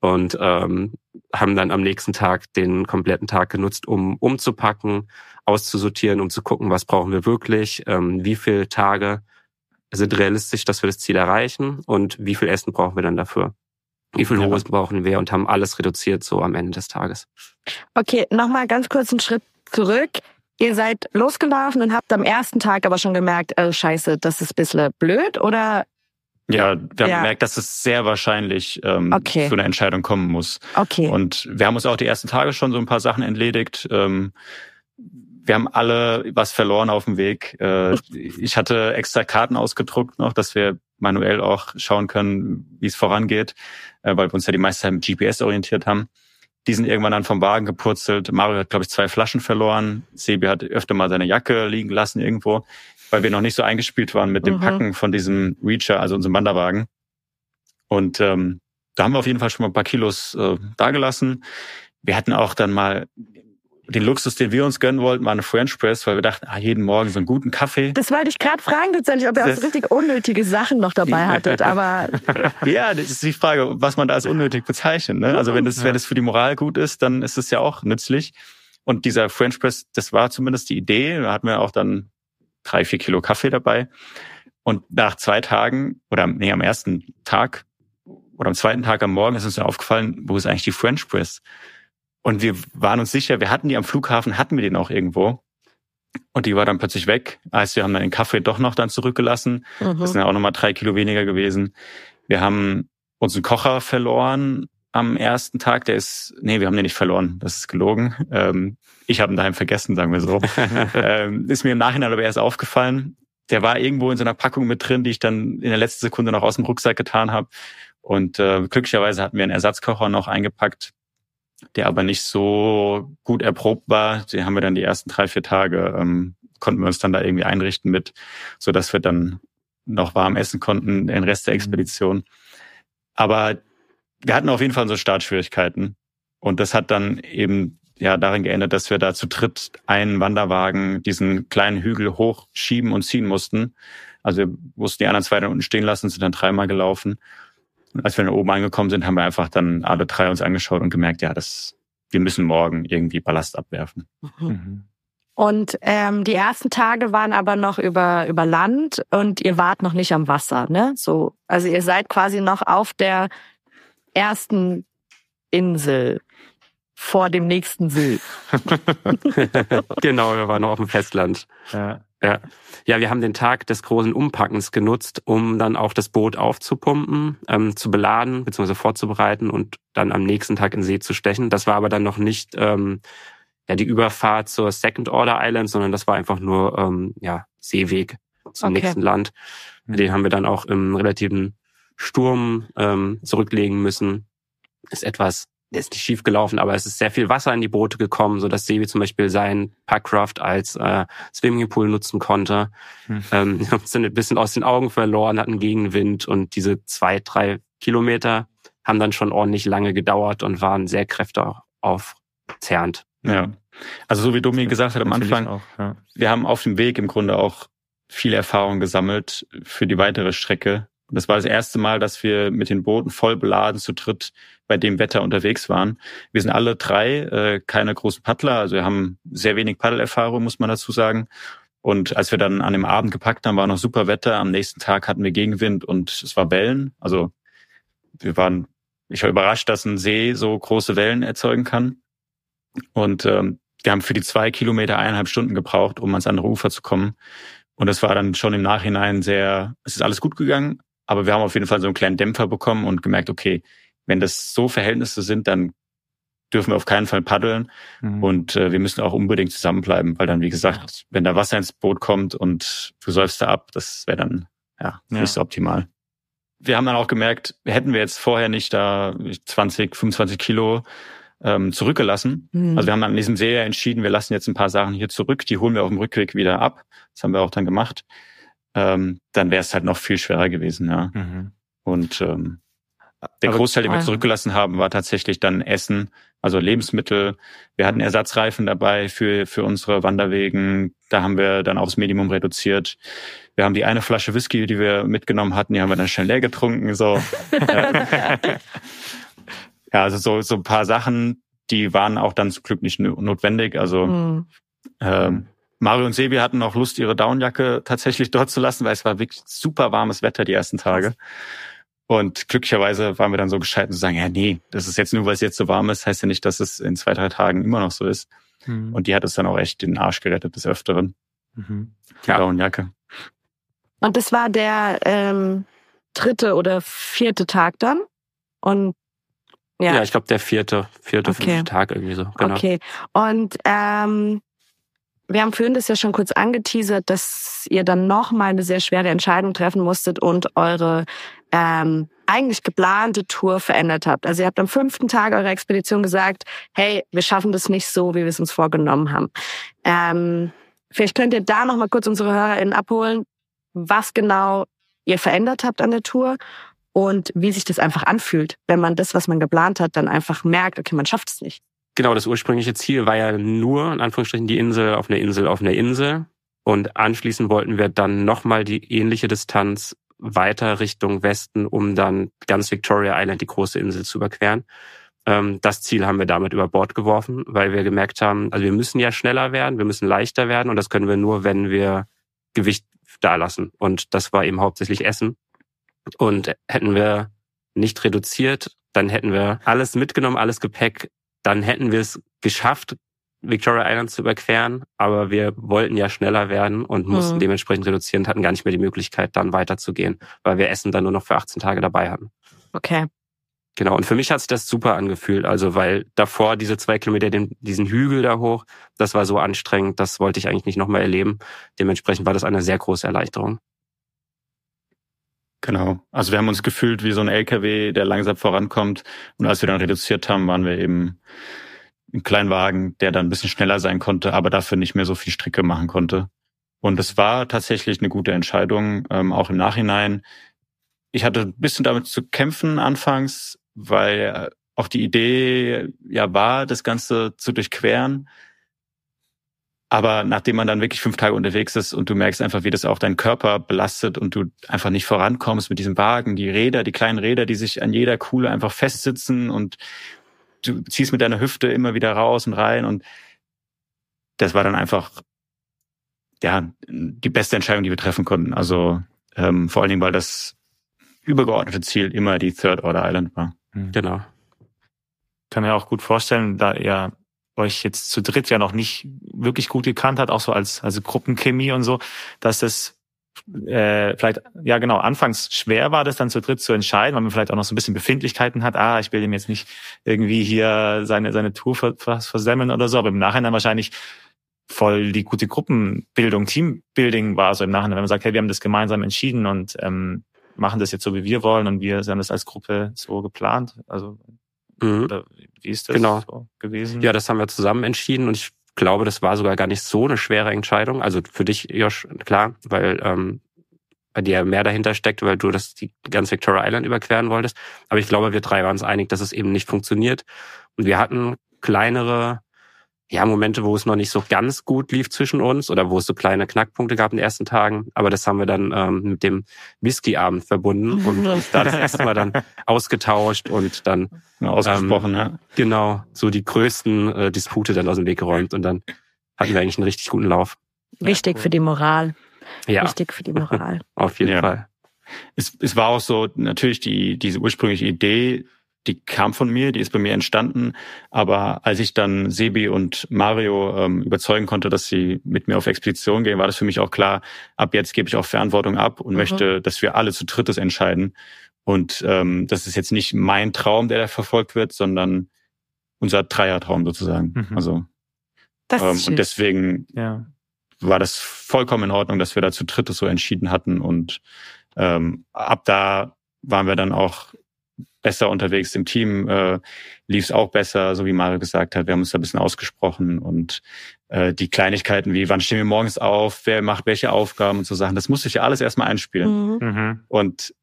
[0.01, 0.95] und ähm,
[1.33, 5.09] haben dann am nächsten Tag den kompletten Tag genutzt, um umzupacken,
[5.45, 9.23] auszusortieren, um zu gucken, was brauchen wir wirklich, ähm, wie viele Tage
[9.93, 13.55] sind realistisch, dass wir das Ziel erreichen und wie viel Essen brauchen wir dann dafür?
[14.15, 14.47] Wie viel ja.
[14.47, 17.27] Hosen brauchen wir und haben alles reduziert so am Ende des Tages.
[17.95, 20.11] Okay, nochmal ganz kurz einen Schritt zurück.
[20.59, 24.53] Ihr seid losgelaufen und habt am ersten Tag aber schon gemerkt, oh scheiße, das ist
[24.53, 25.85] ein bisschen blöd oder
[26.49, 27.17] ja, wir haben ja.
[27.19, 29.49] gemerkt, dass es sehr wahrscheinlich ähm, okay.
[29.49, 30.61] zu einer Entscheidung kommen muss.
[30.77, 31.09] Okay.
[31.09, 33.89] Und wir haben uns auch die ersten Tage schon so ein paar Sachen entledigt.
[33.91, 34.33] Ähm,
[35.47, 37.57] wir haben alle was verloren auf dem Weg.
[37.61, 42.97] Äh, ich hatte extra Karten ausgedruckt noch, dass wir manuell auch schauen können, wie es
[42.97, 43.55] vorangeht,
[44.03, 46.09] äh, weil wir uns ja die meiste Zeit mit GPS orientiert haben.
[46.67, 48.33] Die sind irgendwann dann vom Wagen gepurzelt.
[48.33, 50.05] Mario hat, glaube ich, zwei Flaschen verloren.
[50.15, 52.67] Sebi hat öfter mal seine Jacke liegen lassen irgendwo,
[53.11, 54.61] weil wir noch nicht so eingespielt waren mit dem mhm.
[54.61, 56.87] Packen von diesem Reacher, also unserem Wanderwagen.
[57.89, 58.61] Und ähm,
[58.97, 61.45] da haben wir auf jeden Fall schon mal ein paar Kilos äh, dagelassen.
[62.03, 63.07] Wir hatten auch dann mal
[63.89, 66.59] den Luxus, den wir uns gönnen wollten, war eine French Press, weil wir dachten, ah,
[66.59, 67.93] jeden Morgen so einen guten Kaffee.
[67.93, 71.27] Das wollte ich gerade fragen tatsächlich, ob ihr auch so richtig unnötige Sachen noch dabei
[71.29, 72.09] hattet, aber...
[72.65, 75.19] ja, das ist die Frage, was man da als unnötig bezeichnet.
[75.19, 75.37] Ne?
[75.37, 77.83] Also wenn es, wenn es für die Moral gut ist, dann ist es ja auch
[77.83, 78.33] nützlich.
[78.85, 81.19] Und dieser French Press, das war zumindest die Idee.
[81.21, 82.11] Da hatten wir auch dann
[82.63, 83.89] drei, vier Kilo Kaffee dabei.
[84.63, 87.65] Und nach zwei Tagen, oder nee, am ersten Tag
[88.37, 91.09] oder am zweiten Tag am Morgen ist uns dann aufgefallen, wo ist eigentlich die French
[91.09, 91.41] Press?
[92.27, 95.45] Und wir waren uns sicher, wir hatten die am Flughafen, hatten wir den auch irgendwo.
[96.33, 97.39] Und die war dann plötzlich weg.
[97.53, 99.65] Heißt, wir haben dann den Kaffee doch noch dann zurückgelassen.
[99.79, 100.01] Mhm.
[100.01, 101.73] Das sind ja auch nochmal drei Kilo weniger gewesen.
[102.27, 105.85] Wir haben unseren Kocher verloren am ersten Tag.
[105.85, 107.39] Der ist, nee, wir haben den nicht verloren.
[107.39, 108.17] Das ist gelogen.
[108.33, 110.41] Ähm, ich habe ihn daheim vergessen, sagen wir so.
[110.95, 113.17] ähm, ist mir im Nachhinein aber erst aufgefallen.
[113.51, 116.07] Der war irgendwo in so einer Packung mit drin, die ich dann in der letzten
[116.07, 117.51] Sekunde noch aus dem Rucksack getan habe.
[118.01, 120.93] Und äh, glücklicherweise hatten wir einen Ersatzkocher noch eingepackt,
[121.75, 124.25] der aber nicht so gut erprobt war.
[124.27, 127.23] Den haben wir dann die ersten drei, vier Tage, ähm, konnten wir uns dann da
[127.23, 128.13] irgendwie einrichten mit,
[128.59, 129.41] so dass wir dann
[129.85, 131.57] noch warm essen konnten, den Rest der mhm.
[131.57, 132.25] Expedition.
[133.15, 133.59] Aber
[134.25, 135.97] wir hatten auf jeden Fall so Startschwierigkeiten.
[136.41, 141.03] Und das hat dann eben ja darin geändert, dass wir da zu dritt einen Wanderwagen
[141.03, 143.75] diesen kleinen Hügel hochschieben und ziehen mussten.
[144.23, 147.19] Also wir mussten die anderen zwei dann unten stehen lassen, sind dann dreimal gelaufen.
[147.97, 150.83] Und als wir dann oben angekommen sind, haben wir einfach dann alle drei uns angeschaut
[150.83, 151.75] und gemerkt, ja, das,
[152.11, 154.07] wir müssen morgen irgendwie Ballast abwerfen.
[154.21, 154.49] Mhm.
[154.49, 154.85] mhm.
[155.39, 159.93] Und ähm, die ersten Tage waren aber noch über über Land und ihr wart noch
[159.93, 160.95] nicht am Wasser, ne?
[160.97, 163.29] So, also ihr seid quasi noch auf der
[164.15, 164.87] ersten
[165.51, 166.23] Insel
[166.95, 168.19] vor dem nächsten See.
[170.01, 171.47] genau, wir waren noch auf dem Festland.
[171.71, 172.01] Ja.
[172.23, 172.41] Ja.
[172.87, 177.37] ja, wir haben den Tag des großen Umpackens genutzt, um dann auch das Boot aufzupumpen,
[177.47, 178.75] ähm, zu beladen bzw.
[178.75, 181.51] vorzubereiten und dann am nächsten Tag in See zu stechen.
[181.51, 183.01] Das war aber dann noch nicht ähm,
[183.69, 188.17] ja die Überfahrt zur Second Order Island, sondern das war einfach nur ähm, ja Seeweg
[188.53, 188.83] zum okay.
[188.83, 189.33] nächsten Land.
[189.85, 189.97] Mhm.
[189.97, 191.55] Den haben wir dann auch im relativen
[191.97, 194.27] Sturm ähm, zurücklegen müssen.
[194.91, 197.99] Ist etwas ist nicht schief gelaufen, aber es ist sehr viel Wasser in die Boote
[197.99, 202.71] gekommen, so dass Sebi zum Beispiel sein Packraft als äh, Swimmingpool nutzen konnte.
[203.07, 203.25] Hm.
[203.33, 208.49] Ähm, sind ein bisschen aus den Augen verloren, hatten Gegenwind und diese zwei, drei Kilometer
[208.85, 213.05] haben dann schon ordentlich lange gedauert und waren sehr kräfteaufzerrend.
[213.25, 213.51] Ja.
[214.09, 215.97] Also so wie Domi gesagt hat am Anfang, auch, ja.
[216.15, 217.67] wir haben auf dem Weg im Grunde auch
[218.09, 220.89] viel Erfahrung gesammelt für die weitere Strecke.
[221.09, 224.33] Und das war das erste Mal, dass wir mit den Booten voll beladen zu dritt
[224.67, 226.01] bei dem Wetter unterwegs waren.
[226.33, 230.59] Wir sind alle drei äh, keine großen Paddler, also wir haben sehr wenig Paddelerfahrung, muss
[230.59, 231.29] man dazu sagen.
[231.81, 234.35] Und als wir dann an dem Abend gepackt haben, war noch super Wetter.
[234.37, 236.93] Am nächsten Tag hatten wir Gegenwind und es war Wellen.
[236.99, 237.31] Also
[238.19, 238.67] wir waren,
[239.09, 241.99] ich war überrascht, dass ein See so große Wellen erzeugen kann.
[242.93, 246.71] Und ähm, wir haben für die zwei Kilometer eineinhalb Stunden gebraucht, um ans andere Ufer
[246.71, 247.15] zu kommen.
[247.77, 251.33] Und es war dann schon im Nachhinein sehr, es ist alles gut gegangen, aber wir
[251.33, 253.63] haben auf jeden Fall so einen kleinen Dämpfer bekommen und gemerkt, okay,
[254.07, 255.73] wenn das so Verhältnisse sind, dann
[256.53, 258.23] dürfen wir auf keinen Fall paddeln mhm.
[258.23, 261.73] und äh, wir müssen auch unbedingt zusammenbleiben, weil dann, wie gesagt, wenn da Wasser ins
[261.73, 264.47] Boot kommt und du säufst da ab, das wäre dann
[264.81, 265.89] ja, ja nicht so optimal.
[266.59, 269.15] Wir haben dann auch gemerkt, hätten wir jetzt vorher nicht da
[269.45, 270.85] 20, 25 Kilo
[271.43, 272.49] ähm, zurückgelassen.
[272.53, 272.79] Mhm.
[272.79, 275.09] Also wir haben dann an diesem See entschieden, wir lassen jetzt ein paar Sachen hier
[275.09, 276.85] zurück, die holen wir auf dem Rückweg wieder ab.
[277.13, 278.05] Das haben wir auch dann gemacht
[278.77, 281.11] ähm, dann wäre es halt noch viel schwerer gewesen, ja.
[281.15, 281.53] Mhm.
[281.83, 282.61] Und ähm,
[283.43, 286.11] der Aber, Großteil, den wir zurückgelassen haben, war tatsächlich dann Essen,
[286.43, 287.37] also Lebensmittel.
[287.77, 290.95] Wir hatten Ersatzreifen dabei für, für unsere Wanderwegen.
[291.09, 292.99] Da haben wir dann aufs Minimum reduziert.
[293.57, 296.27] Wir haben die eine Flasche Whisky, die wir mitgenommen hatten, die haben wir dann schnell
[296.27, 296.95] leer getrunken.
[296.95, 297.19] So.
[299.93, 303.79] ja, also so, so ein paar Sachen, die waren auch dann zum Glück nicht notwendig.
[303.79, 304.47] Also mhm.
[305.01, 305.47] ähm,
[305.87, 309.21] Mario und Sebi hatten auch Lust, ihre Downjacke tatsächlich dort zu lassen, weil es war
[309.21, 311.15] wirklich super warmes Wetter die ersten Tage.
[312.09, 315.25] Und glücklicherweise waren wir dann so gescheit zu sagen, ja, nee, das ist jetzt nur,
[315.27, 317.63] weil es jetzt so warm ist, heißt ja nicht, dass es in zwei, drei Tagen
[317.63, 318.29] immer noch so ist.
[318.65, 318.95] Mhm.
[318.95, 321.15] Und die hat es dann auch echt den Arsch gerettet des Öfteren.
[321.55, 321.95] Mhm.
[322.25, 322.39] Die ja.
[322.39, 322.91] Downjacke.
[324.01, 325.67] Und das war der ähm,
[326.15, 328.01] dritte oder vierte Tag dann?
[328.61, 328.97] Und
[329.81, 331.45] ja, ja ich glaube der vierte, vierte, okay.
[331.45, 332.25] fünfte Tag irgendwie so.
[332.37, 332.55] Genau.
[332.57, 332.81] Okay.
[333.13, 334.43] Und ähm,
[335.29, 339.09] wir haben vorhin das ja schon kurz angeteasert, dass ihr dann nochmal eine sehr schwere
[339.09, 341.05] Entscheidung treffen musstet und eure
[341.53, 344.27] ähm, eigentlich geplante Tour verändert habt.
[344.27, 348.15] Also ihr habt am fünften Tag eurer Expedition gesagt, hey, wir schaffen das nicht so,
[348.15, 349.31] wie wir es uns vorgenommen haben.
[349.85, 350.53] Ähm,
[350.91, 353.25] vielleicht könnt ihr da nochmal kurz unsere HörerInnen abholen,
[353.75, 354.65] was genau
[355.05, 356.37] ihr verändert habt an der Tour
[356.93, 360.45] und wie sich das einfach anfühlt, wenn man das, was man geplant hat, dann einfach
[360.45, 361.63] merkt, okay, man schafft es nicht.
[361.97, 365.63] Genau, das ursprüngliche Ziel war ja nur, in Anführungsstrichen, die Insel auf einer Insel auf
[365.63, 366.27] einer Insel.
[366.63, 372.71] Und anschließend wollten wir dann nochmal die ähnliche Distanz weiter Richtung Westen, um dann ganz
[372.71, 374.65] Victoria Island, die große Insel, zu überqueren.
[375.27, 378.73] Ähm, das Ziel haben wir damit über Bord geworfen, weil wir gemerkt haben, also wir
[378.73, 382.09] müssen ja schneller werden, wir müssen leichter werden und das können wir nur, wenn wir
[382.53, 382.87] Gewicht
[383.21, 383.73] da lassen.
[383.79, 385.37] Und das war eben hauptsächlich Essen.
[386.19, 387.31] Und hätten wir
[387.75, 391.11] nicht reduziert, dann hätten wir alles mitgenommen, alles Gepäck
[391.47, 392.97] dann hätten wir es geschafft,
[393.41, 397.41] Victoria Island zu überqueren, aber wir wollten ja schneller werden und mussten mhm.
[397.41, 401.05] dementsprechend reduzieren und hatten gar nicht mehr die Möglichkeit, dann weiterzugehen, weil wir Essen dann
[401.05, 402.31] nur noch für 18 Tage dabei hatten.
[402.73, 403.07] Okay.
[403.79, 407.29] Genau, und für mich hat sich das super angefühlt, also weil davor diese zwei Kilometer,
[407.29, 408.65] den, diesen Hügel da hoch,
[408.97, 411.39] das war so anstrengend, das wollte ich eigentlich nicht nochmal erleben.
[411.79, 413.61] Dementsprechend war das eine sehr große Erleichterung.
[415.67, 415.99] Genau.
[416.13, 419.03] Also wir haben uns gefühlt wie so ein LKW, der langsam vorankommt.
[419.37, 421.19] Und als wir dann reduziert haben, waren wir eben
[422.15, 425.33] ein Kleinwagen, der dann ein bisschen schneller sein konnte, aber dafür nicht mehr so viel
[425.33, 426.31] Stricke machen konnte.
[426.79, 430.25] Und es war tatsächlich eine gute Entscheidung, ähm, auch im Nachhinein.
[431.11, 436.67] Ich hatte ein bisschen damit zu kämpfen anfangs, weil äh, auch die Idee ja war,
[436.67, 438.29] das Ganze zu durchqueren.
[439.89, 442.85] Aber nachdem man dann wirklich fünf Tage unterwegs ist und du merkst einfach, wie das
[442.85, 446.93] auch deinen Körper belastet und du einfach nicht vorankommst mit diesem Wagen, die Räder, die
[446.93, 449.77] kleinen Räder, die sich an jeder Kuhle einfach festsitzen und
[450.63, 453.05] du ziehst mit deiner Hüfte immer wieder raus und rein und
[454.39, 455.13] das war dann einfach
[456.43, 458.55] ja die beste Entscheidung, die wir treffen konnten.
[458.55, 459.03] Also
[459.37, 460.57] ähm, vor allen Dingen, weil das
[461.23, 463.55] übergeordnete Ziel immer die Third Order Island war.
[463.73, 463.93] Mhm.
[463.93, 464.21] Genau.
[465.51, 467.13] Kann mir auch gut vorstellen, da ihr
[467.57, 471.01] euch jetzt zu dritt ja noch nicht wirklich gut gekannt hat, auch so als also
[471.01, 471.99] Gruppenchemie und so,
[472.41, 472.97] dass das
[473.67, 477.31] äh, vielleicht, ja genau, anfangs schwer war, das dann zu dritt zu entscheiden, weil man
[477.31, 479.69] vielleicht auch noch so ein bisschen Befindlichkeiten hat, ah, ich will ihm jetzt nicht
[480.05, 483.93] irgendwie hier seine, seine Tour vers versemmeln oder so, aber im Nachhinein wahrscheinlich
[484.69, 488.49] voll die gute Gruppenbildung, Teambuilding war so im Nachhinein, wenn man sagt, hey, wir haben
[488.49, 490.25] das gemeinsam entschieden und ähm,
[490.57, 493.77] machen das jetzt so, wie wir wollen und wir haben das als Gruppe so geplant.
[493.87, 494.19] Also
[494.83, 495.05] mhm.
[495.05, 495.25] oder
[495.63, 496.23] wie ist das genau.
[496.27, 497.01] so gewesen?
[497.01, 500.05] Ja, das haben wir zusammen entschieden und ich glaube, das war sogar gar nicht so
[500.05, 501.03] eine schwere Entscheidung.
[501.03, 503.41] Also für dich, Josh, klar, weil ähm,
[504.13, 507.57] bei dir mehr dahinter steckt, weil du das die ganz Victoria Island überqueren wolltest.
[507.89, 510.25] Aber ich glaube, wir drei waren uns einig, dass es eben nicht funktioniert.
[510.77, 512.41] Und wir hatten kleinere
[513.09, 516.07] ja, Momente, wo es noch nicht so ganz gut lief zwischen uns oder wo es
[516.07, 517.87] so kleine Knackpunkte gab in den ersten Tagen.
[517.95, 519.45] Aber das haben wir dann ähm, mit dem
[519.81, 522.33] Whisky-Abend verbunden und da das erste Mal dann
[522.67, 524.09] ausgetauscht und dann
[524.41, 525.39] ausgesprochen, ähm, ja.
[525.55, 528.83] Genau, so die größten äh, Dispute dann aus dem Weg geräumt und dann
[529.37, 530.57] hatten wir eigentlich einen richtig guten Lauf.
[530.99, 532.17] Wichtig ja, für die Moral.
[532.67, 532.83] Ja.
[532.83, 533.81] Wichtig für die Moral.
[533.95, 534.41] Auf jeden ja.
[534.41, 534.69] Fall.
[535.37, 538.47] Es, es war auch so natürlich die diese ursprüngliche Idee
[538.87, 540.73] die kam von mir, die ist bei mir entstanden.
[541.11, 545.67] Aber als ich dann Sebi und Mario ähm, überzeugen konnte, dass sie mit mir auf
[545.67, 547.23] Expedition gehen, war das für mich auch klar,
[547.57, 549.19] ab jetzt gebe ich auch Verantwortung ab und mhm.
[549.19, 551.15] möchte, dass wir alle zu drittes entscheiden.
[551.65, 555.29] Und ähm, das ist jetzt nicht mein Traum, der da verfolgt wird, sondern
[555.99, 557.33] unser Dreiertraum sozusagen.
[557.35, 557.57] Mhm.
[557.57, 557.85] Also
[558.73, 560.27] ähm, und deswegen ja.
[560.81, 563.81] war das vollkommen in Ordnung, dass wir da zu drittes so entschieden hatten.
[563.81, 564.21] Und
[564.77, 567.35] ähm, ab da waren wir dann auch
[568.07, 569.59] besser unterwegs im Team, äh,
[570.07, 571.89] lief es auch besser, so wie Mario gesagt hat.
[571.89, 573.63] Wir haben uns da ein bisschen ausgesprochen und
[574.07, 577.75] äh, die Kleinigkeiten wie, wann stehen wir morgens auf, wer macht welche Aufgaben und so
[577.75, 579.57] Sachen, das musste ich ja alles erstmal einspielen.
[579.57, 579.59] Mhm.
[579.61, 580.01] mhm.
[580.07, 580.55] Und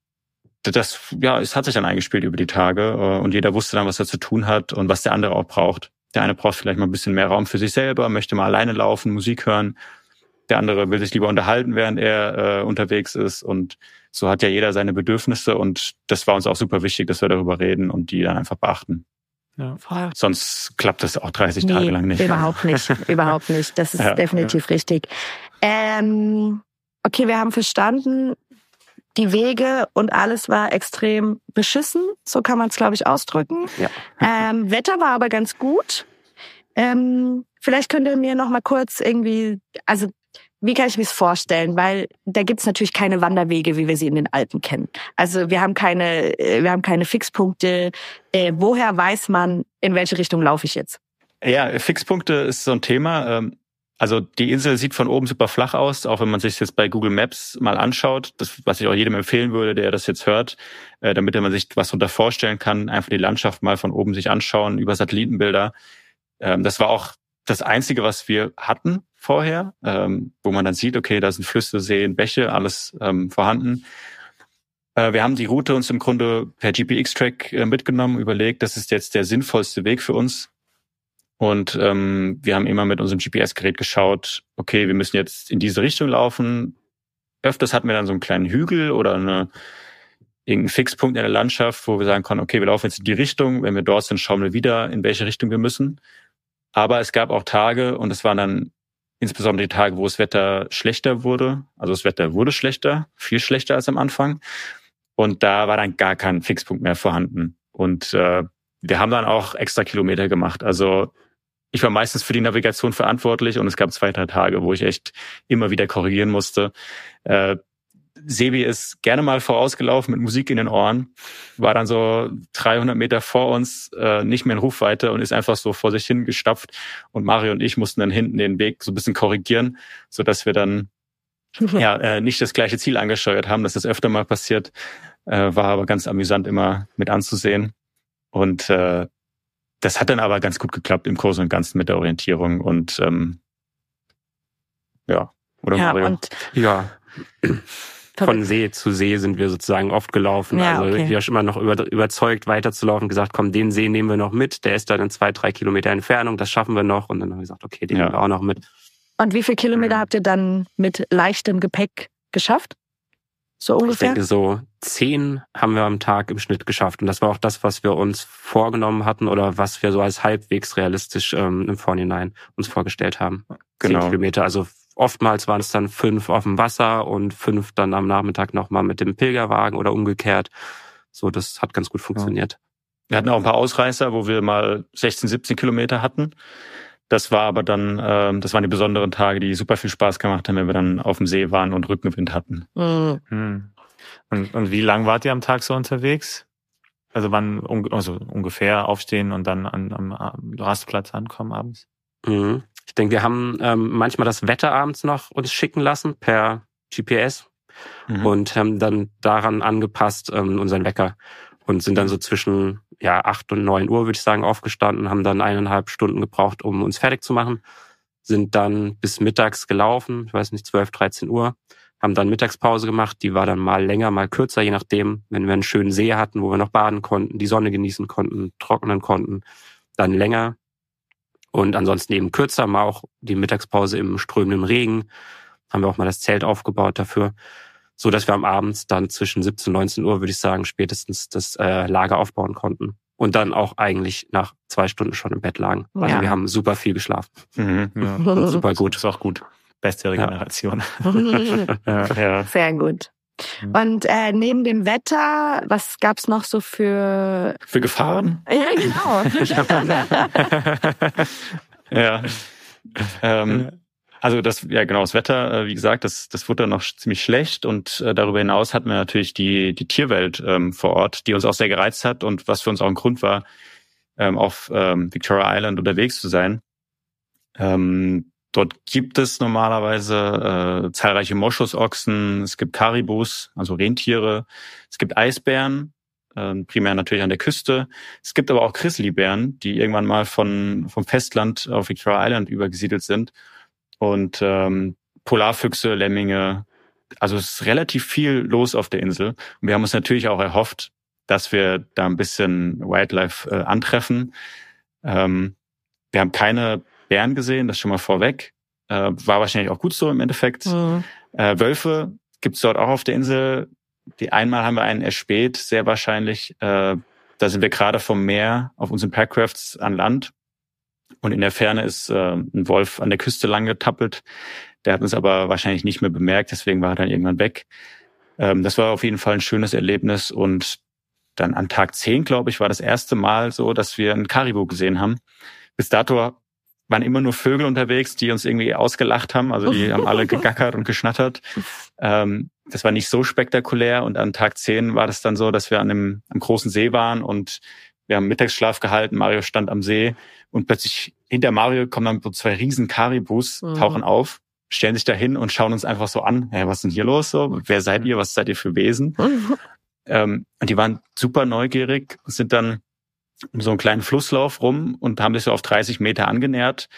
[0.62, 3.88] das, ja, es hat sich dann eingespielt über die Tage äh, und jeder wusste dann,
[3.88, 5.92] was er zu tun hat und was der andere auch braucht.
[6.16, 8.72] Der eine braucht vielleicht mal ein bisschen mehr Raum für sich selber, möchte mal alleine
[8.72, 9.78] laufen, Musik hören.
[10.50, 13.78] Der andere will sich lieber unterhalten, während er äh, unterwegs ist und
[14.12, 17.30] so hat ja jeder seine Bedürfnisse und das war uns auch super wichtig, dass wir
[17.30, 19.06] darüber reden und die dann einfach beachten.
[19.58, 19.78] Ja.
[20.16, 22.22] Sonst klappt das auch 30 nee, Tage lang nicht.
[22.22, 23.78] Überhaupt nicht, überhaupt nicht.
[23.78, 24.74] Das ist ja, definitiv ja.
[24.74, 25.08] richtig.
[25.62, 26.62] Ähm,
[27.04, 28.34] okay, wir haben verstanden,
[29.18, 32.02] die Wege und alles war extrem beschissen.
[32.28, 33.68] So kann man es, glaube ich, ausdrücken.
[33.78, 33.90] Ja.
[34.20, 36.06] Ähm, Wetter war aber ganz gut.
[36.76, 40.08] Ähm, vielleicht könnt ihr mir noch mal kurz irgendwie, also
[40.64, 41.76] wie kann ich mir vorstellen?
[41.76, 44.88] Weil da gibt's natürlich keine Wanderwege, wie wir sie in den Alpen kennen.
[45.18, 47.92] Also wir haben keine, äh, wir haben keine Fixpunkte.
[48.32, 51.00] Äh, woher weiß man, in welche Richtung laufe ich jetzt?
[51.44, 53.40] Ja, Fixpunkte ist so ein Thema.
[53.40, 53.58] Ähm,
[53.98, 56.88] also die Insel sieht von oben super flach aus, auch wenn man sich jetzt bei
[56.88, 58.32] Google Maps mal anschaut.
[58.38, 60.56] Das, was ich auch jedem empfehlen würde, der das jetzt hört,
[61.02, 64.30] äh, damit man sich was darunter vorstellen kann, einfach die Landschaft mal von oben sich
[64.30, 65.74] anschauen über Satellitenbilder.
[66.40, 67.12] Ähm, das war auch
[67.46, 71.80] das Einzige, was wir hatten vorher, ähm, wo man dann sieht, okay, da sind Flüsse,
[71.80, 73.86] Seen, Bäche, alles ähm, vorhanden.
[74.96, 78.92] Äh, wir haben die Route uns im Grunde per GPX-Track äh, mitgenommen, überlegt, das ist
[78.92, 80.50] jetzt der sinnvollste Weg für uns.
[81.38, 85.82] Und ähm, wir haben immer mit unserem GPS-Gerät geschaut, okay, wir müssen jetzt in diese
[85.82, 86.76] Richtung laufen.
[87.44, 89.50] Öfters hatten wir dann so einen kleinen Hügel oder eine,
[90.44, 93.14] irgendeinen Fixpunkt in der Landschaft, wo wir sagen konnten, okay, wir laufen jetzt in die
[93.14, 93.64] Richtung.
[93.64, 96.02] Wenn wir dort sind, schauen wir wieder, in welche Richtung wir müssen.
[96.74, 98.72] Aber es gab auch Tage, und es waren dann
[99.24, 101.64] insbesondere die Tage, wo das Wetter schlechter wurde.
[101.78, 104.40] Also das Wetter wurde schlechter, viel schlechter als am Anfang.
[105.16, 107.58] Und da war dann gar kein Fixpunkt mehr vorhanden.
[107.72, 108.44] Und äh,
[108.82, 110.64] wir haben dann auch extra Kilometer gemacht.
[110.64, 111.14] Also
[111.72, 114.84] ich war meistens für die Navigation verantwortlich und es gab zwei, drei Tage, wo ich
[114.84, 115.12] echt
[115.48, 116.72] immer wieder korrigieren musste.
[117.24, 117.58] Äh,
[118.26, 121.14] Sebi ist gerne mal vorausgelaufen mit Musik in den Ohren,
[121.58, 125.56] war dann so 300 Meter vor uns, äh, nicht mehr in Rufweite und ist einfach
[125.56, 126.72] so vor sich hingestapft.
[127.12, 129.78] Und Mario und ich mussten dann hinten den Weg so ein bisschen korrigieren,
[130.10, 130.90] so dass wir dann
[131.74, 133.64] ja, äh, nicht das gleiche Ziel angesteuert haben.
[133.64, 134.72] Das ist öfter mal passiert,
[135.26, 137.74] äh, war aber ganz amüsant immer mit anzusehen.
[138.32, 139.08] Und äh,
[139.80, 142.62] das hat dann aber ganz gut geklappt im Kurs und Ganzen mit der Orientierung.
[142.62, 143.42] Und ähm,
[145.08, 146.08] ja, oder Ja, Mario?
[146.08, 146.90] und Ja.
[148.18, 150.60] Von See zu See sind wir sozusagen oft gelaufen.
[150.60, 151.10] Ja, also okay.
[151.10, 154.66] wir haben immer noch über, überzeugt weiterzulaufen, gesagt, komm, den See nehmen wir noch mit.
[154.66, 157.10] Der ist dann in zwei, drei Kilometer Entfernung, das schaffen wir noch.
[157.10, 158.04] Und dann haben wir gesagt, okay, den Ja.
[158.06, 158.60] nehmen wir auch noch mit.
[159.18, 162.76] Und wie viele Kilometer habt ihr dann mit leichtem Gepäck geschafft?
[163.58, 164.10] So Ich ungefähr?
[164.10, 167.02] denke, so zehn haben wir am Tag im Schnitt geschafft.
[167.02, 170.24] Und das war auch das, was wir uns vorgenommen hatten oder was wir so als
[170.24, 173.46] halbwegs realistisch ähm, im Vorhinein uns vorgestellt haben.
[173.82, 174.06] Zehn Genau.
[174.10, 174.44] Kilometer.
[174.44, 178.84] Also oftmals waren es dann fünf auf dem Wasser und fünf dann am Nachmittag nochmal
[178.84, 180.50] mit dem Pilgerwagen oder umgekehrt.
[181.12, 182.60] So, das hat ganz gut funktioniert.
[183.08, 186.32] Wir hatten auch ein paar Ausreißer, wo wir mal 16, 17 Kilometer hatten.
[187.10, 190.48] Das war aber dann, ähm, das waren die besonderen Tage, die super viel Spaß gemacht
[190.48, 192.66] haben, wenn wir dann auf dem See waren und Rückenwind hatten.
[192.74, 193.22] Mhm.
[193.28, 193.74] Hm.
[194.30, 196.48] Und, und wie lang wart ihr am Tag so unterwegs?
[197.14, 201.88] Also wann also ungefähr aufstehen und dann an, am Rastplatz ankommen abends?
[202.26, 202.64] Mhm.
[202.86, 206.64] Ich denke, wir haben ähm, manchmal das Wetter abends noch uns schicken lassen per
[206.94, 207.50] GPS
[208.08, 208.26] Mhm.
[208.26, 211.16] und haben dann daran angepasst ähm, unseren Wecker
[211.66, 215.24] und sind dann so zwischen ja acht und neun Uhr würde ich sagen aufgestanden, haben
[215.24, 217.62] dann eineinhalb Stunden gebraucht, um uns fertig zu machen,
[218.22, 221.56] sind dann bis mittags gelaufen, ich weiß nicht 12, 13 Uhr,
[222.02, 225.54] haben dann Mittagspause gemacht, die war dann mal länger, mal kürzer, je nachdem, wenn wir
[225.54, 229.42] einen schönen See hatten, wo wir noch baden konnten, die Sonne genießen konnten, trocknen konnten,
[229.96, 230.58] dann länger
[231.54, 235.06] und ansonsten eben kürzer, mal auch die Mittagspause im strömenden Regen,
[235.72, 237.34] haben wir auch mal das Zelt aufgebaut dafür
[237.96, 241.30] so dass wir am Abend dann zwischen 17 und 19 Uhr, würde ich sagen, spätestens
[241.30, 242.98] das äh, Lager aufbauen konnten.
[243.18, 245.86] Und dann auch eigentlich nach zwei Stunden schon im Bett lagen.
[245.94, 246.20] Also Ja.
[246.22, 247.30] wir haben super viel geschlafen.
[247.56, 247.92] Mhm.
[247.96, 248.96] Ja, Super gut.
[248.96, 249.44] ist auch gut.
[249.80, 250.82] Beste Regeneration.
[251.86, 252.44] Ja, ja.
[252.46, 253.12] Sehr gut.
[253.62, 253.76] Mhm.
[253.76, 257.56] Und äh, neben dem Wetter, was gab's noch so für...
[257.66, 258.46] Für Gefahren?
[258.50, 259.24] Ja, genau.
[261.94, 262.24] Ja.
[263.22, 263.70] Ähm,
[264.22, 267.24] also das, ja genau, das Wetter, äh, wie gesagt, das, das wurde dann noch ziemlich
[267.24, 271.34] schlecht und äh, darüber hinaus hatten wir natürlich die, die Tierwelt ähm, vor Ort, die
[271.34, 273.44] uns auch sehr gereizt hat und was für uns auch ein Grund war,
[274.18, 276.62] ähm, auf ähm, Victoria Island unterwegs zu sein.
[277.58, 284.46] Ähm, dort gibt es normalerweise äh, zahlreiche Moschusochsen, es gibt Karibus, also Rentiere,
[284.90, 285.94] es gibt Eisbären,
[286.36, 287.88] ähm, primär natürlich an der Küste.
[288.24, 293.04] Es gibt aber auch Grizzlybären, die irgendwann mal von, vom Festland auf Victoria Island übergesiedelt
[293.04, 293.34] sind.
[294.00, 294.96] Und ähm,
[295.26, 296.66] Polarfüchse, Lemminge.
[297.20, 299.30] Also es ist relativ viel los auf der Insel.
[299.30, 300.92] Und wir haben uns natürlich auch erhofft,
[301.28, 304.34] dass wir da ein bisschen Wildlife äh, antreffen.
[305.04, 305.56] Ähm,
[306.12, 306.84] wir haben keine
[307.14, 308.54] Bären gesehen, das schon mal vorweg.
[308.88, 310.66] Äh, war wahrscheinlich auch gut so im Endeffekt.
[310.66, 311.04] Mhm.
[311.34, 312.12] Äh, Wölfe
[312.42, 313.70] gibt's dort auch auf der Insel.
[314.20, 316.56] Die einmal haben wir einen erspäht, sehr wahrscheinlich.
[316.60, 316.98] Äh,
[317.38, 320.32] da sind wir gerade vom Meer auf unseren Packrafts an Land.
[321.22, 324.24] Und in der Ferne ist äh, ein Wolf an der Küste lang getappelt.
[324.84, 327.68] Der hat uns aber wahrscheinlich nicht mehr bemerkt, deswegen war er dann irgendwann weg.
[328.40, 330.32] Ähm, das war auf jeden Fall ein schönes Erlebnis.
[330.32, 330.80] Und
[331.36, 334.66] dann an Tag 10, glaube ich, war das erste Mal so, dass wir einen Karibu
[334.66, 335.20] gesehen haben.
[335.78, 336.36] Bis dato
[336.94, 339.52] waren immer nur Vögel unterwegs, die uns irgendwie ausgelacht haben.
[339.52, 341.42] Also die haben alle gegackert und geschnattert.
[342.00, 344.04] Ähm, das war nicht so spektakulär.
[344.04, 346.92] Und an Tag 10 war das dann so, dass wir an einem, am großen See
[346.94, 347.60] waren und
[348.08, 349.18] wir haben Mittagsschlaf gehalten.
[349.18, 350.16] Mario stand am See
[350.52, 353.74] und plötzlich hinter Mario kommen dann so zwei riesen Karibus, Mhm.
[353.76, 354.40] tauchen auf,
[354.70, 356.50] stellen sich da hin und schauen uns einfach so an.
[356.52, 357.32] Hey, was ist denn hier los?
[357.32, 358.18] So, wer seid ihr?
[358.18, 359.16] Was seid ihr für Wesen?
[360.06, 362.82] Ähm, und die waren super neugierig, sind dann
[363.52, 366.90] um so einen kleinen Flusslauf rum und haben sich so auf 30 Meter angenähert.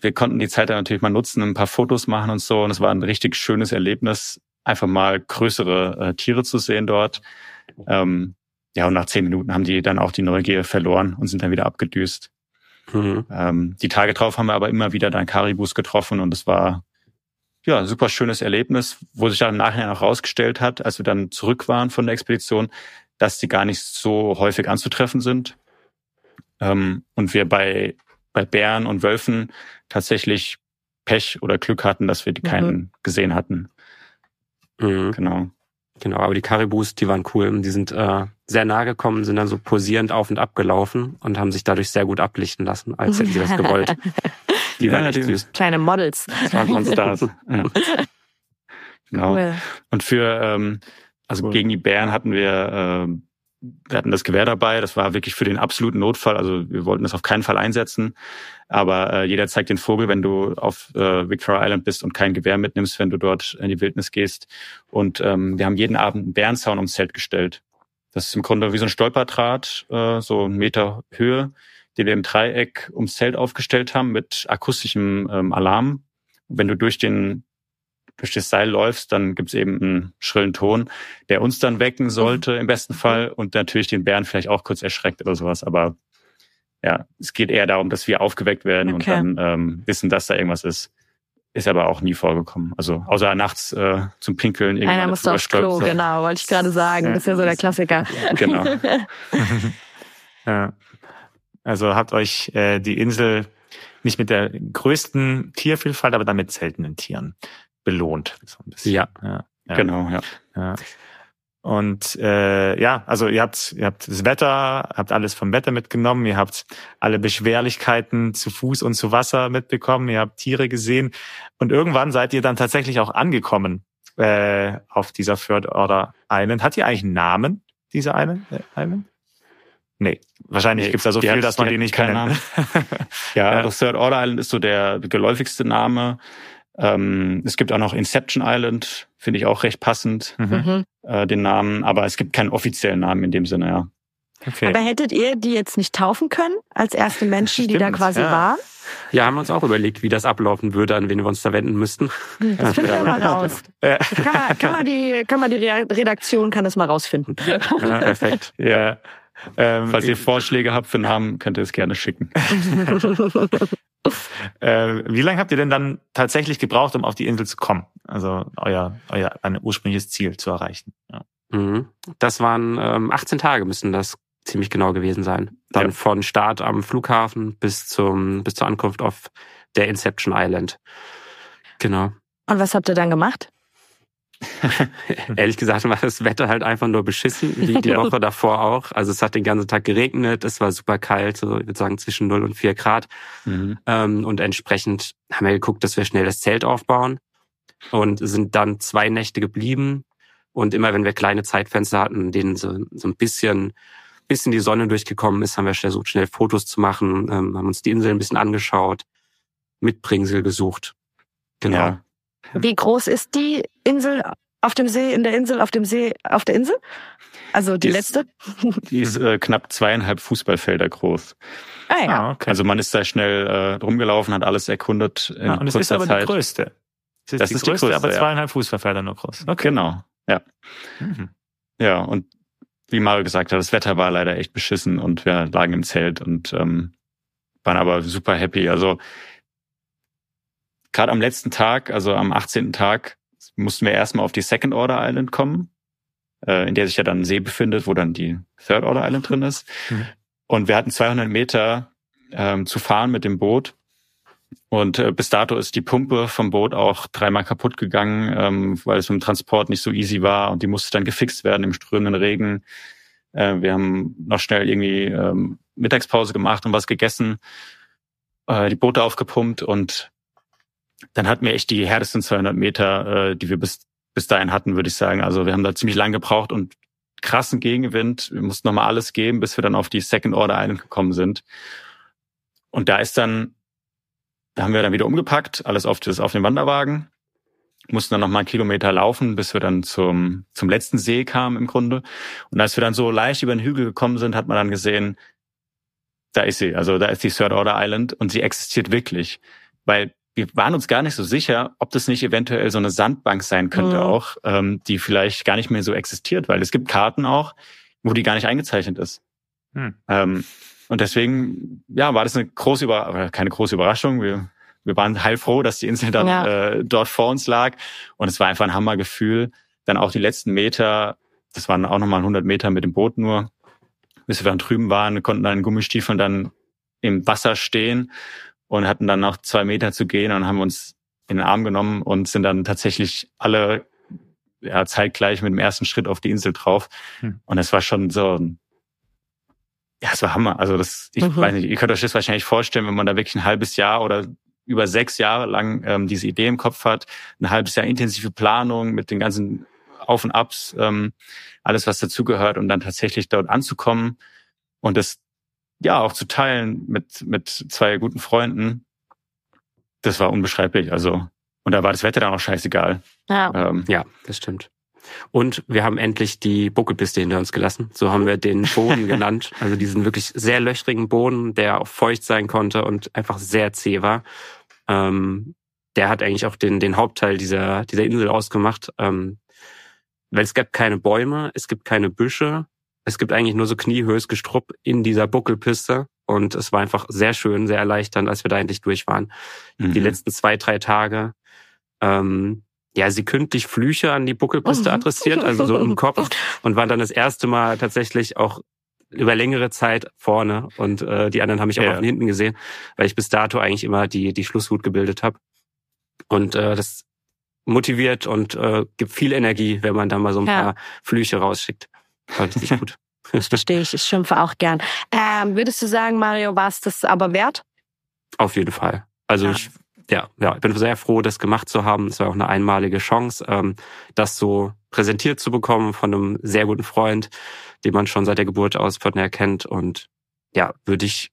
[0.00, 2.64] Wir konnten die Zeit dann natürlich mal nutzen, ein paar Fotos machen und so.
[2.64, 7.22] Und es war ein richtig schönes Erlebnis, einfach mal größere äh, Tiere zu sehen dort.
[7.86, 8.34] Ähm,
[8.74, 11.50] ja, und nach zehn Minuten haben die dann auch die Neugier verloren und sind dann
[11.50, 12.30] wieder abgedüst.
[12.92, 13.26] Mhm.
[13.30, 16.84] Ähm, die Tage drauf haben wir aber immer wieder dann Karibus getroffen und es war
[17.64, 21.04] ja ein super schönes Erlebnis, wo sich dann im Nachhinein auch rausgestellt hat, als wir
[21.04, 22.68] dann zurück waren von der Expedition,
[23.22, 25.56] dass die gar nicht so häufig anzutreffen sind.
[26.60, 27.94] Ähm, und wir bei,
[28.32, 29.52] bei Bären und Wölfen
[29.88, 30.58] tatsächlich
[31.04, 32.46] Pech oder Glück hatten, dass wir die Mhm.
[32.50, 33.68] keinen gesehen hatten.
[34.80, 35.12] Mhm.
[35.12, 35.50] Genau.
[36.00, 37.60] Genau, aber die Karibus, die waren cool.
[37.60, 41.38] Die sind äh, sehr nah gekommen, sind dann so posierend auf und ab gelaufen und
[41.38, 43.94] haben sich dadurch sehr gut ablichten lassen, als hätten sie das gewollt.
[44.80, 45.52] Die waren Ja, echt die- süß.
[45.52, 46.26] Kleine Models.
[46.26, 47.20] Das waren Monsters.
[47.48, 47.64] ja.
[49.10, 49.34] Genau.
[49.34, 49.54] Cool.
[49.90, 50.80] Und für, ähm,
[51.32, 51.52] also Cool.
[51.52, 53.22] gegen die Bären hatten wir ähm,
[53.62, 57.04] wir hatten das Gewehr dabei, das war wirklich für den absoluten Notfall, also wir wollten
[57.04, 58.16] das auf keinen Fall einsetzen.
[58.68, 62.34] Aber äh, jeder zeigt den Vogel, wenn du auf äh, Victoria Island bist und kein
[62.34, 64.48] Gewehr mitnimmst, wenn du dort in die Wildnis gehst.
[64.88, 67.62] Und ähm, wir haben jeden Abend einen Bärenzaun ums Zelt gestellt.
[68.12, 71.52] Das ist im Grunde wie so ein Stolperdraht, äh, so einen Meter Höhe,
[71.96, 76.02] den wir im Dreieck ums Zelt aufgestellt haben mit akustischem ähm, Alarm.
[76.48, 77.44] Wenn du durch den
[78.16, 80.88] durch das Seil läufst, dann gibt's eben einen schrillen Ton,
[81.28, 84.82] der uns dann wecken sollte im besten Fall und natürlich den Bären vielleicht auch kurz
[84.82, 85.64] erschreckt oder sowas.
[85.64, 85.96] Aber
[86.84, 89.10] ja, es geht eher darum, dass wir aufgeweckt werden okay.
[89.12, 90.92] und dann ähm, wissen, dass da irgendwas ist.
[91.54, 92.72] Ist aber auch nie vorgekommen.
[92.78, 94.82] Also außer nachts äh, zum Pinkeln.
[94.88, 95.84] Einer muss aufs Klo, so.
[95.84, 97.08] genau, wollte ich gerade sagen.
[97.08, 98.06] Das ist ja so der Klassiker.
[98.36, 98.64] Genau.
[100.46, 100.72] ja.
[101.62, 103.46] Also habt euch äh, die Insel
[104.02, 107.36] nicht mit der größten Tiervielfalt, aber dann mit seltenen Tieren
[107.84, 108.36] belohnt.
[108.44, 108.92] So ein bisschen.
[108.92, 109.74] Ja, ja, ja.
[109.74, 110.20] genau, ja.
[110.56, 110.74] ja.
[111.62, 116.26] Und äh, ja, also ihr habt, ihr habt das Wetter, habt alles vom Wetter mitgenommen,
[116.26, 116.64] ihr habt
[116.98, 121.12] alle Beschwerlichkeiten zu Fuß und zu Wasser mitbekommen, ihr habt Tiere gesehen
[121.58, 123.84] und irgendwann seid ihr dann tatsächlich auch angekommen
[124.16, 126.64] äh, auf dieser Third Order Island.
[126.64, 128.44] Hat die eigentlich einen Namen, diese Island?
[128.50, 129.06] Äh, Island?
[130.00, 132.12] Nee, wahrscheinlich nee, gibt's da so viel, dass man die nicht kennt.
[133.36, 136.18] ja, ja, das Third Order Island ist so der geläufigste Name.
[136.78, 140.46] Ähm, es gibt auch noch Inception Island, finde ich auch recht passend, mhm.
[140.46, 140.84] mhm.
[141.02, 141.84] äh, den Namen.
[141.84, 143.88] Aber es gibt keinen offiziellen Namen in dem Sinne, ja.
[144.46, 144.66] Okay.
[144.66, 148.20] Aber hättet ihr die jetzt nicht taufen können als erste Menschen, Stimmt, die da quasi
[148.20, 148.30] ja.
[148.30, 148.58] waren?
[149.12, 151.52] Ja, haben wir uns auch überlegt, wie das ablaufen würde, an wen wir uns da
[151.52, 152.10] wenden müssten.
[152.38, 153.62] Hm, das finden wir mal raus.
[153.80, 153.98] Kann
[154.32, 157.36] man, kann, man die, kann man die Redaktion kann das mal rausfinden.
[157.46, 158.52] Ja, perfekt.
[158.58, 158.98] Ja.
[159.56, 162.30] Ähm, Falls ihr Vorschläge habt für Namen, könnt ihr es gerne schicken.
[164.60, 167.86] äh, wie lange habt ihr denn dann tatsächlich gebraucht, um auf die Insel zu kommen?
[168.06, 170.92] Also euer, euer ein ursprüngliches Ziel zu erreichen.
[171.10, 171.22] Ja.
[171.50, 171.88] Mhm.
[172.18, 175.56] Das waren ähm, 18 Tage müssen das ziemlich genau gewesen sein.
[175.70, 175.92] Dann ja.
[175.92, 179.30] von Start am Flughafen bis zum bis zur Ankunft auf
[179.76, 180.78] der Inception Island.
[181.78, 182.12] Genau.
[182.48, 183.51] Und was habt ihr dann gemacht?
[185.36, 188.92] Ehrlich gesagt war das Wetter halt einfach nur beschissen, wie die Woche davor auch.
[188.92, 191.98] Also es hat den ganzen Tag geregnet, es war super kalt, so ich würde sagen
[191.98, 193.08] zwischen 0 und 4 Grad.
[193.44, 193.78] Mhm.
[193.86, 197.18] Ähm, und entsprechend haben wir geguckt, dass wir schnell das Zelt aufbauen
[197.90, 200.04] und sind dann zwei Nächte geblieben.
[200.52, 203.72] Und immer wenn wir kleine Zeitfenster hatten, denen so, so ein bisschen,
[204.28, 207.82] bisschen die Sonne durchgekommen ist, haben wir versucht, schnell Fotos zu machen, ähm, haben uns
[207.82, 209.02] die Insel ein bisschen angeschaut,
[209.80, 210.94] Mitbringsel gesucht.
[211.60, 211.76] Genau.
[211.76, 212.04] Ja.
[212.54, 214.22] Wie groß ist die Insel
[214.60, 216.76] auf dem See, in der Insel, auf dem See, auf der Insel?
[217.52, 218.26] Also die, die letzte?
[218.64, 221.36] Ist, die ist äh, knapp zweieinhalb Fußballfelder groß.
[221.88, 222.08] Ah, ja.
[222.08, 222.50] Ah, okay.
[222.50, 225.92] Also man ist da schnell äh, rumgelaufen, hat alles erkundet in ja, und es ist
[225.92, 226.22] aber Zeit.
[226.22, 226.72] die größte.
[227.26, 228.52] Es ist das die ist größte, die größte, aber zweieinhalb ja.
[228.52, 229.44] Fußballfelder nur groß.
[229.46, 229.68] Okay.
[229.68, 230.42] Genau, ja.
[231.00, 231.30] Mhm.
[231.80, 232.26] Ja, und
[232.88, 236.20] wie Mario gesagt hat, das Wetter war leider echt beschissen und wir lagen im Zelt
[236.20, 236.92] und ähm,
[237.64, 238.68] waren aber super happy.
[238.68, 238.98] Also
[240.92, 242.72] gerade am letzten Tag, also am 18.
[242.72, 243.16] Tag,
[243.56, 245.70] mussten wir erstmal auf die Second Order Island kommen,
[246.46, 249.28] äh, in der sich ja dann ein See befindet, wo dann die Third Order Island
[249.28, 249.68] drin ist.
[249.90, 250.06] Mhm.
[250.46, 251.92] Und wir hatten 200 Meter
[252.30, 253.74] ähm, zu fahren mit dem Boot.
[254.68, 258.98] Und äh, bis dato ist die Pumpe vom Boot auch dreimal kaputt gegangen, ähm, weil
[258.98, 261.72] es mit dem Transport nicht so easy war und die musste dann gefixt werden im
[261.72, 262.64] strömenden Regen.
[263.32, 267.38] Äh, wir haben noch schnell irgendwie ähm, Mittagspause gemacht und was gegessen,
[268.46, 270.11] äh, die Boote aufgepumpt und
[271.12, 274.76] dann hatten wir echt die härtesten 200 Meter, äh, die wir bis, bis dahin hatten,
[274.76, 275.20] würde ich sagen.
[275.20, 276.74] Also wir haben da ziemlich lang gebraucht und
[277.22, 278.30] krassen Gegenwind.
[278.32, 281.44] Wir mussten nochmal alles geben, bis wir dann auf die Second Order Island gekommen sind.
[282.70, 283.54] Und da ist dann,
[284.54, 287.10] da haben wir dann wieder umgepackt, alles auf, das, auf den Wanderwagen,
[287.88, 291.66] mussten dann nochmal einen Kilometer laufen, bis wir dann zum, zum letzten See kamen im
[291.66, 292.02] Grunde.
[292.50, 295.16] Und als wir dann so leicht über den Hügel gekommen sind, hat man dann gesehen,
[296.32, 299.40] da ist sie, also da ist die Third Order Island und sie existiert wirklich.
[299.84, 303.42] Weil wir waren uns gar nicht so sicher, ob das nicht eventuell so eine Sandbank
[303.42, 304.02] sein könnte mhm.
[304.02, 307.54] auch, ähm, die vielleicht gar nicht mehr so existiert, weil es gibt Karten auch,
[308.02, 309.20] wo die gar nicht eingezeichnet ist.
[309.74, 309.94] Mhm.
[310.08, 310.44] Ähm,
[310.88, 314.22] und deswegen, ja, war das eine große Über keine große Überraschung.
[314.22, 314.48] Wir,
[314.84, 316.46] wir waren heilfroh, dass die Insel dann ja.
[316.46, 317.76] äh, dort vor uns lag.
[318.16, 319.50] Und es war einfach ein Hammergefühl.
[319.84, 321.16] Dann auch die letzten Meter,
[321.52, 323.50] das waren auch nochmal 100 Meter mit dem Boot nur,
[324.26, 326.52] bis wir dann drüben waren, konnten dann in Gummistiefeln dann
[327.00, 328.10] im Wasser stehen
[328.72, 330.94] und hatten dann noch zwei Meter zu gehen und haben uns
[331.28, 333.86] in den Arm genommen und sind dann tatsächlich alle
[334.62, 336.88] ja, zeitgleich mit dem ersten Schritt auf die Insel drauf.
[337.20, 337.40] Hm.
[337.44, 338.38] Und es war schon so,
[340.02, 340.58] ja, es war Hammer.
[340.58, 341.36] Also das, ich mhm.
[341.36, 344.00] weiß nicht, ihr könnt euch das wahrscheinlich vorstellen, wenn man da wirklich ein halbes Jahr
[344.02, 344.26] oder
[344.64, 347.04] über sechs Jahre lang ähm, diese Idee im Kopf hat,
[347.42, 349.66] ein halbes Jahr intensive Planung mit den ganzen
[349.98, 351.12] Auf und Abs, ähm,
[351.62, 354.16] alles was dazugehört und dann tatsächlich dort anzukommen
[354.80, 355.18] und das
[355.84, 358.84] ja auch zu teilen mit mit zwei guten Freunden,
[360.02, 360.92] das war unbeschreiblich.
[360.92, 361.28] Also
[361.64, 363.02] und da war das Wetter dann auch scheißegal.
[363.28, 364.70] Ja, ähm, ja das stimmt.
[365.30, 367.90] Und wir haben endlich die Buckelpiste hinter uns gelassen.
[367.92, 369.50] So haben wir den Boden genannt.
[369.60, 374.02] Also diesen wirklich sehr löchrigen Boden, der auch feucht sein konnte und einfach sehr zäh
[374.02, 374.22] war.
[374.88, 375.54] Ähm,
[375.96, 378.92] der hat eigentlich auch den, den Hauptteil dieser, dieser Insel ausgemacht.
[378.98, 379.38] Ähm,
[380.30, 382.66] weil es gibt keine Bäume, es gibt keine Büsche,
[383.04, 386.06] es gibt eigentlich nur so kniehöhes Gestrupp in dieser Buckelpiste.
[386.24, 389.32] Und es war einfach sehr schön, sehr erleichternd, als wir da endlich durch waren.
[389.78, 389.92] Mhm.
[389.92, 391.34] Die letzten zwei, drei Tage
[392.00, 392.62] ähm,
[392.94, 394.94] ja, sie kündlich Flüche an die Buckelpiste mhm.
[394.96, 396.28] adressiert, also so im Kopf
[396.62, 398.60] und waren dann das erste Mal tatsächlich auch
[399.08, 401.94] über längere Zeit vorne und äh, die anderen haben mich auch ja.
[401.94, 402.56] von hinten gesehen,
[402.96, 405.38] weil ich bis dato eigentlich immer die die Schlusshut gebildet habe.
[406.28, 407.04] Und äh, das
[407.64, 410.62] motiviert und äh, gibt viel Energie, wenn man da mal so ein ja.
[410.62, 411.88] paar Flüche rausschickt.
[412.28, 412.94] Fand ich gut.
[413.30, 413.94] Das verstehe ich.
[413.94, 414.82] Ich schimpfe auch gern.
[415.12, 417.62] Ähm, würdest du sagen, Mario, war es das aber wert?
[418.36, 419.06] Auf jeden Fall.
[419.28, 419.52] Also ja.
[419.52, 419.70] ich
[420.10, 422.08] ja, ja, ich bin sehr froh, das gemacht zu haben.
[422.08, 423.76] Es war auch eine einmalige Chance, ähm,
[424.14, 427.30] das so präsentiert zu bekommen von einem sehr guten Freund,
[427.84, 429.64] den man schon seit der Geburt aus von kennt.
[429.64, 430.08] Und
[430.54, 431.31] ja, würde ich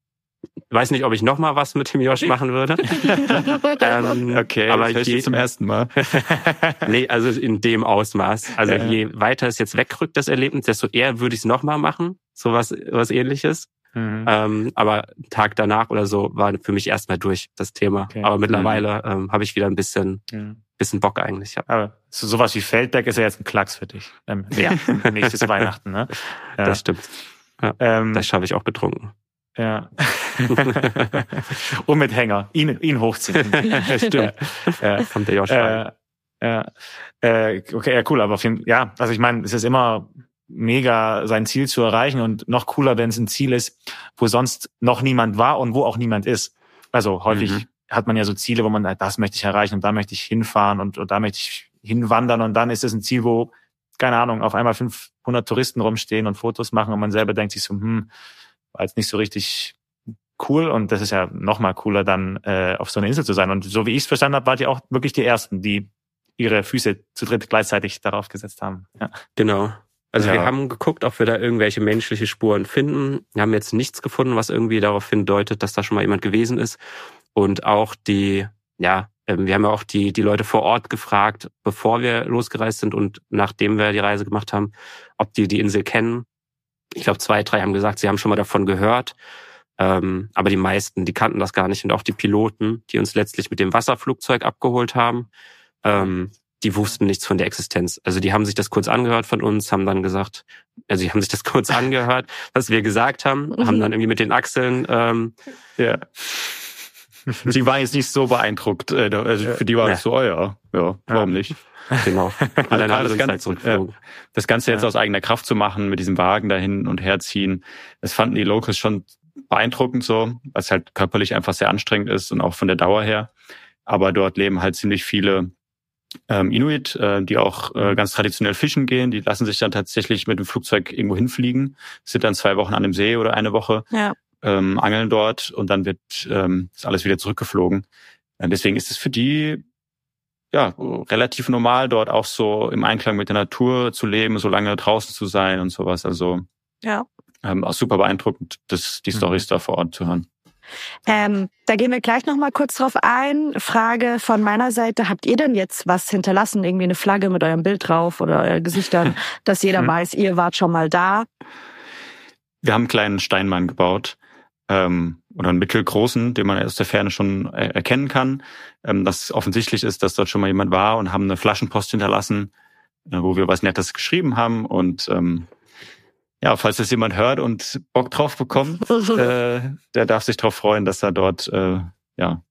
[0.72, 2.76] weiß nicht, ob ich noch mal was mit dem Josh machen würde.
[3.82, 5.88] ähm, okay, aber das je, zum ersten Mal.
[6.88, 8.58] nee, also in dem Ausmaß.
[8.58, 8.86] Also ja.
[8.86, 12.20] je weiter es jetzt wegrückt, das Erlebnis, desto eher würde ich es noch mal machen.
[12.34, 13.68] So was, was ähnliches.
[13.94, 14.26] Mhm.
[14.28, 18.04] Ähm, aber Tag danach oder so war für mich erstmal durch das Thema.
[18.04, 18.24] Okay.
[18.24, 19.12] Aber mittlerweile mhm.
[19.12, 20.62] ähm, habe ich wieder ein bisschen, mhm.
[20.78, 21.56] bisschen Bock eigentlich.
[21.56, 21.64] Ja.
[21.66, 24.12] Aber so, sowas wie Feldberg ist ja jetzt ein Klacks für dich.
[24.28, 24.72] Ähm, ja.
[25.12, 26.08] Nächstes Weihnachten, ne?
[26.58, 26.66] Ja.
[26.66, 27.00] Das stimmt.
[27.62, 29.12] Ja, ähm, das schaffe ich auch betrunken.
[29.60, 29.90] Ja.
[31.86, 32.50] Und mit Hänger.
[32.54, 33.46] Ihn, ihn hochziehen.
[33.98, 34.34] stimmt.
[34.82, 35.04] Ja.
[35.04, 35.92] Kommt der Josh äh,
[36.42, 36.66] ja.
[37.20, 38.22] Äh, okay, ja, cool.
[38.22, 40.10] Aber auf jeden, ja, also ich meine, es ist immer
[40.48, 43.78] mega sein Ziel zu erreichen und noch cooler, wenn es ein Ziel ist,
[44.16, 46.56] wo sonst noch niemand war und wo auch niemand ist.
[46.94, 47.66] Also häufig mhm.
[47.90, 50.22] hat man ja so Ziele, wo man, das möchte ich erreichen und da möchte ich
[50.22, 53.52] hinfahren und, und da möchte ich hinwandern und dann ist es ein Ziel, wo,
[53.98, 57.62] keine Ahnung, auf einmal 500 Touristen rumstehen und Fotos machen und man selber denkt sich
[57.62, 58.10] so, hm,
[58.74, 59.76] war jetzt nicht so richtig
[60.48, 63.34] cool und das ist ja noch mal cooler, dann äh, auf so einer Insel zu
[63.34, 63.52] sein.
[63.52, 65.90] Und so wie ich es verstanden habe, wart ihr auch wirklich die Ersten, die
[66.38, 68.86] ihre Füße zu dritt gleichzeitig darauf gesetzt haben.
[69.00, 69.12] Ja.
[69.36, 69.74] Genau.
[70.12, 70.36] Also ja.
[70.36, 73.26] wir haben geguckt, ob wir da irgendwelche menschliche Spuren finden.
[73.34, 76.58] Wir haben jetzt nichts gefunden, was irgendwie darauf hindeutet, dass da schon mal jemand gewesen
[76.58, 76.80] ist.
[77.34, 78.48] Und auch die,
[78.78, 82.80] ja, ähm, wir haben ja auch die, die Leute vor Ort gefragt, bevor wir losgereist
[82.80, 84.72] sind und nachdem wir die Reise gemacht haben,
[85.18, 86.26] ob die die Insel kennen.
[86.94, 89.16] Ich glaube, zwei, drei haben gesagt, sie haben schon mal davon gehört.
[89.78, 91.84] Ähm, aber die meisten, die kannten das gar nicht.
[91.86, 95.30] Und auch die Piloten, die uns letztlich mit dem Wasserflugzeug abgeholt haben,
[95.84, 96.32] ähm,
[96.64, 98.02] die wussten nichts von der Existenz.
[98.04, 100.46] Also die haben sich das kurz angehört von uns, haben dann gesagt,
[100.90, 103.68] also die haben sich das kurz angehört, was wir gesagt haben, mhm.
[103.68, 104.86] haben dann irgendwie mit den Achseln.
[104.90, 105.34] Ähm,
[105.78, 105.98] ja.
[107.46, 108.92] Sie war jetzt nicht so beeindruckt.
[108.92, 110.04] Äh, also für die war es ja.
[110.04, 111.56] so, oh ja, ja, warum nicht?
[112.06, 112.32] Genau.
[112.56, 113.88] Und dann das, Ganze,
[114.34, 114.88] das Ganze jetzt ja.
[114.88, 117.66] aus eigener Kraft zu machen, mit diesem Wagen dahin und herziehen,
[118.02, 119.06] das fanden die Locals schon
[119.50, 123.04] beeindruckend so, weil es halt körperlich einfach sehr anstrengend ist und auch von der Dauer
[123.04, 123.32] her.
[123.86, 125.52] Aber dort leben halt ziemlich viele
[126.28, 129.12] ähm, Inuit, äh, die auch äh, ganz traditionell fischen gehen.
[129.12, 132.84] Die lassen sich dann tatsächlich mit dem Flugzeug irgendwo hinfliegen, sind dann zwei Wochen an
[132.84, 134.14] dem See oder eine Woche, ja.
[134.42, 137.86] Ähm, angeln dort und dann wird ähm, ist alles wieder zurückgeflogen.
[138.38, 139.64] Äh, deswegen ist es für die
[140.52, 144.76] ja relativ normal, dort auch so im Einklang mit der Natur zu leben, so lange
[144.76, 146.06] draußen zu sein und sowas.
[146.06, 146.42] Also
[146.84, 147.06] ja.
[147.44, 149.18] ähm, auch super beeindruckend, das, die mhm.
[149.18, 150.28] Stories da vor Ort zu hören.
[151.08, 153.54] Ähm, da gehen wir gleich noch mal kurz drauf ein.
[153.58, 157.64] Frage von meiner Seite: Habt ihr denn jetzt was hinterlassen, irgendwie eine Flagge mit eurem
[157.64, 159.16] Bild drauf oder euer Gesichtern,
[159.46, 159.88] dass jeder hm.
[159.88, 161.26] weiß, ihr wart schon mal da?
[162.62, 164.19] Wir haben einen kleinen Steinmann gebaut
[164.70, 168.44] ähm, oder einen mittelgroßen, den man aus der Ferne schon erkennen kann.
[168.86, 172.54] Ähm, dass offensichtlich ist, dass dort schon mal jemand war und haben eine Flaschenpost hinterlassen,
[173.12, 175.48] äh, wo wir was Nettes geschrieben haben und ähm,
[176.42, 179.62] ja, falls das jemand hört und Bock drauf bekommt, äh,
[179.94, 181.80] der darf sich darauf freuen, dass er dort äh,
[182.16, 182.44] ja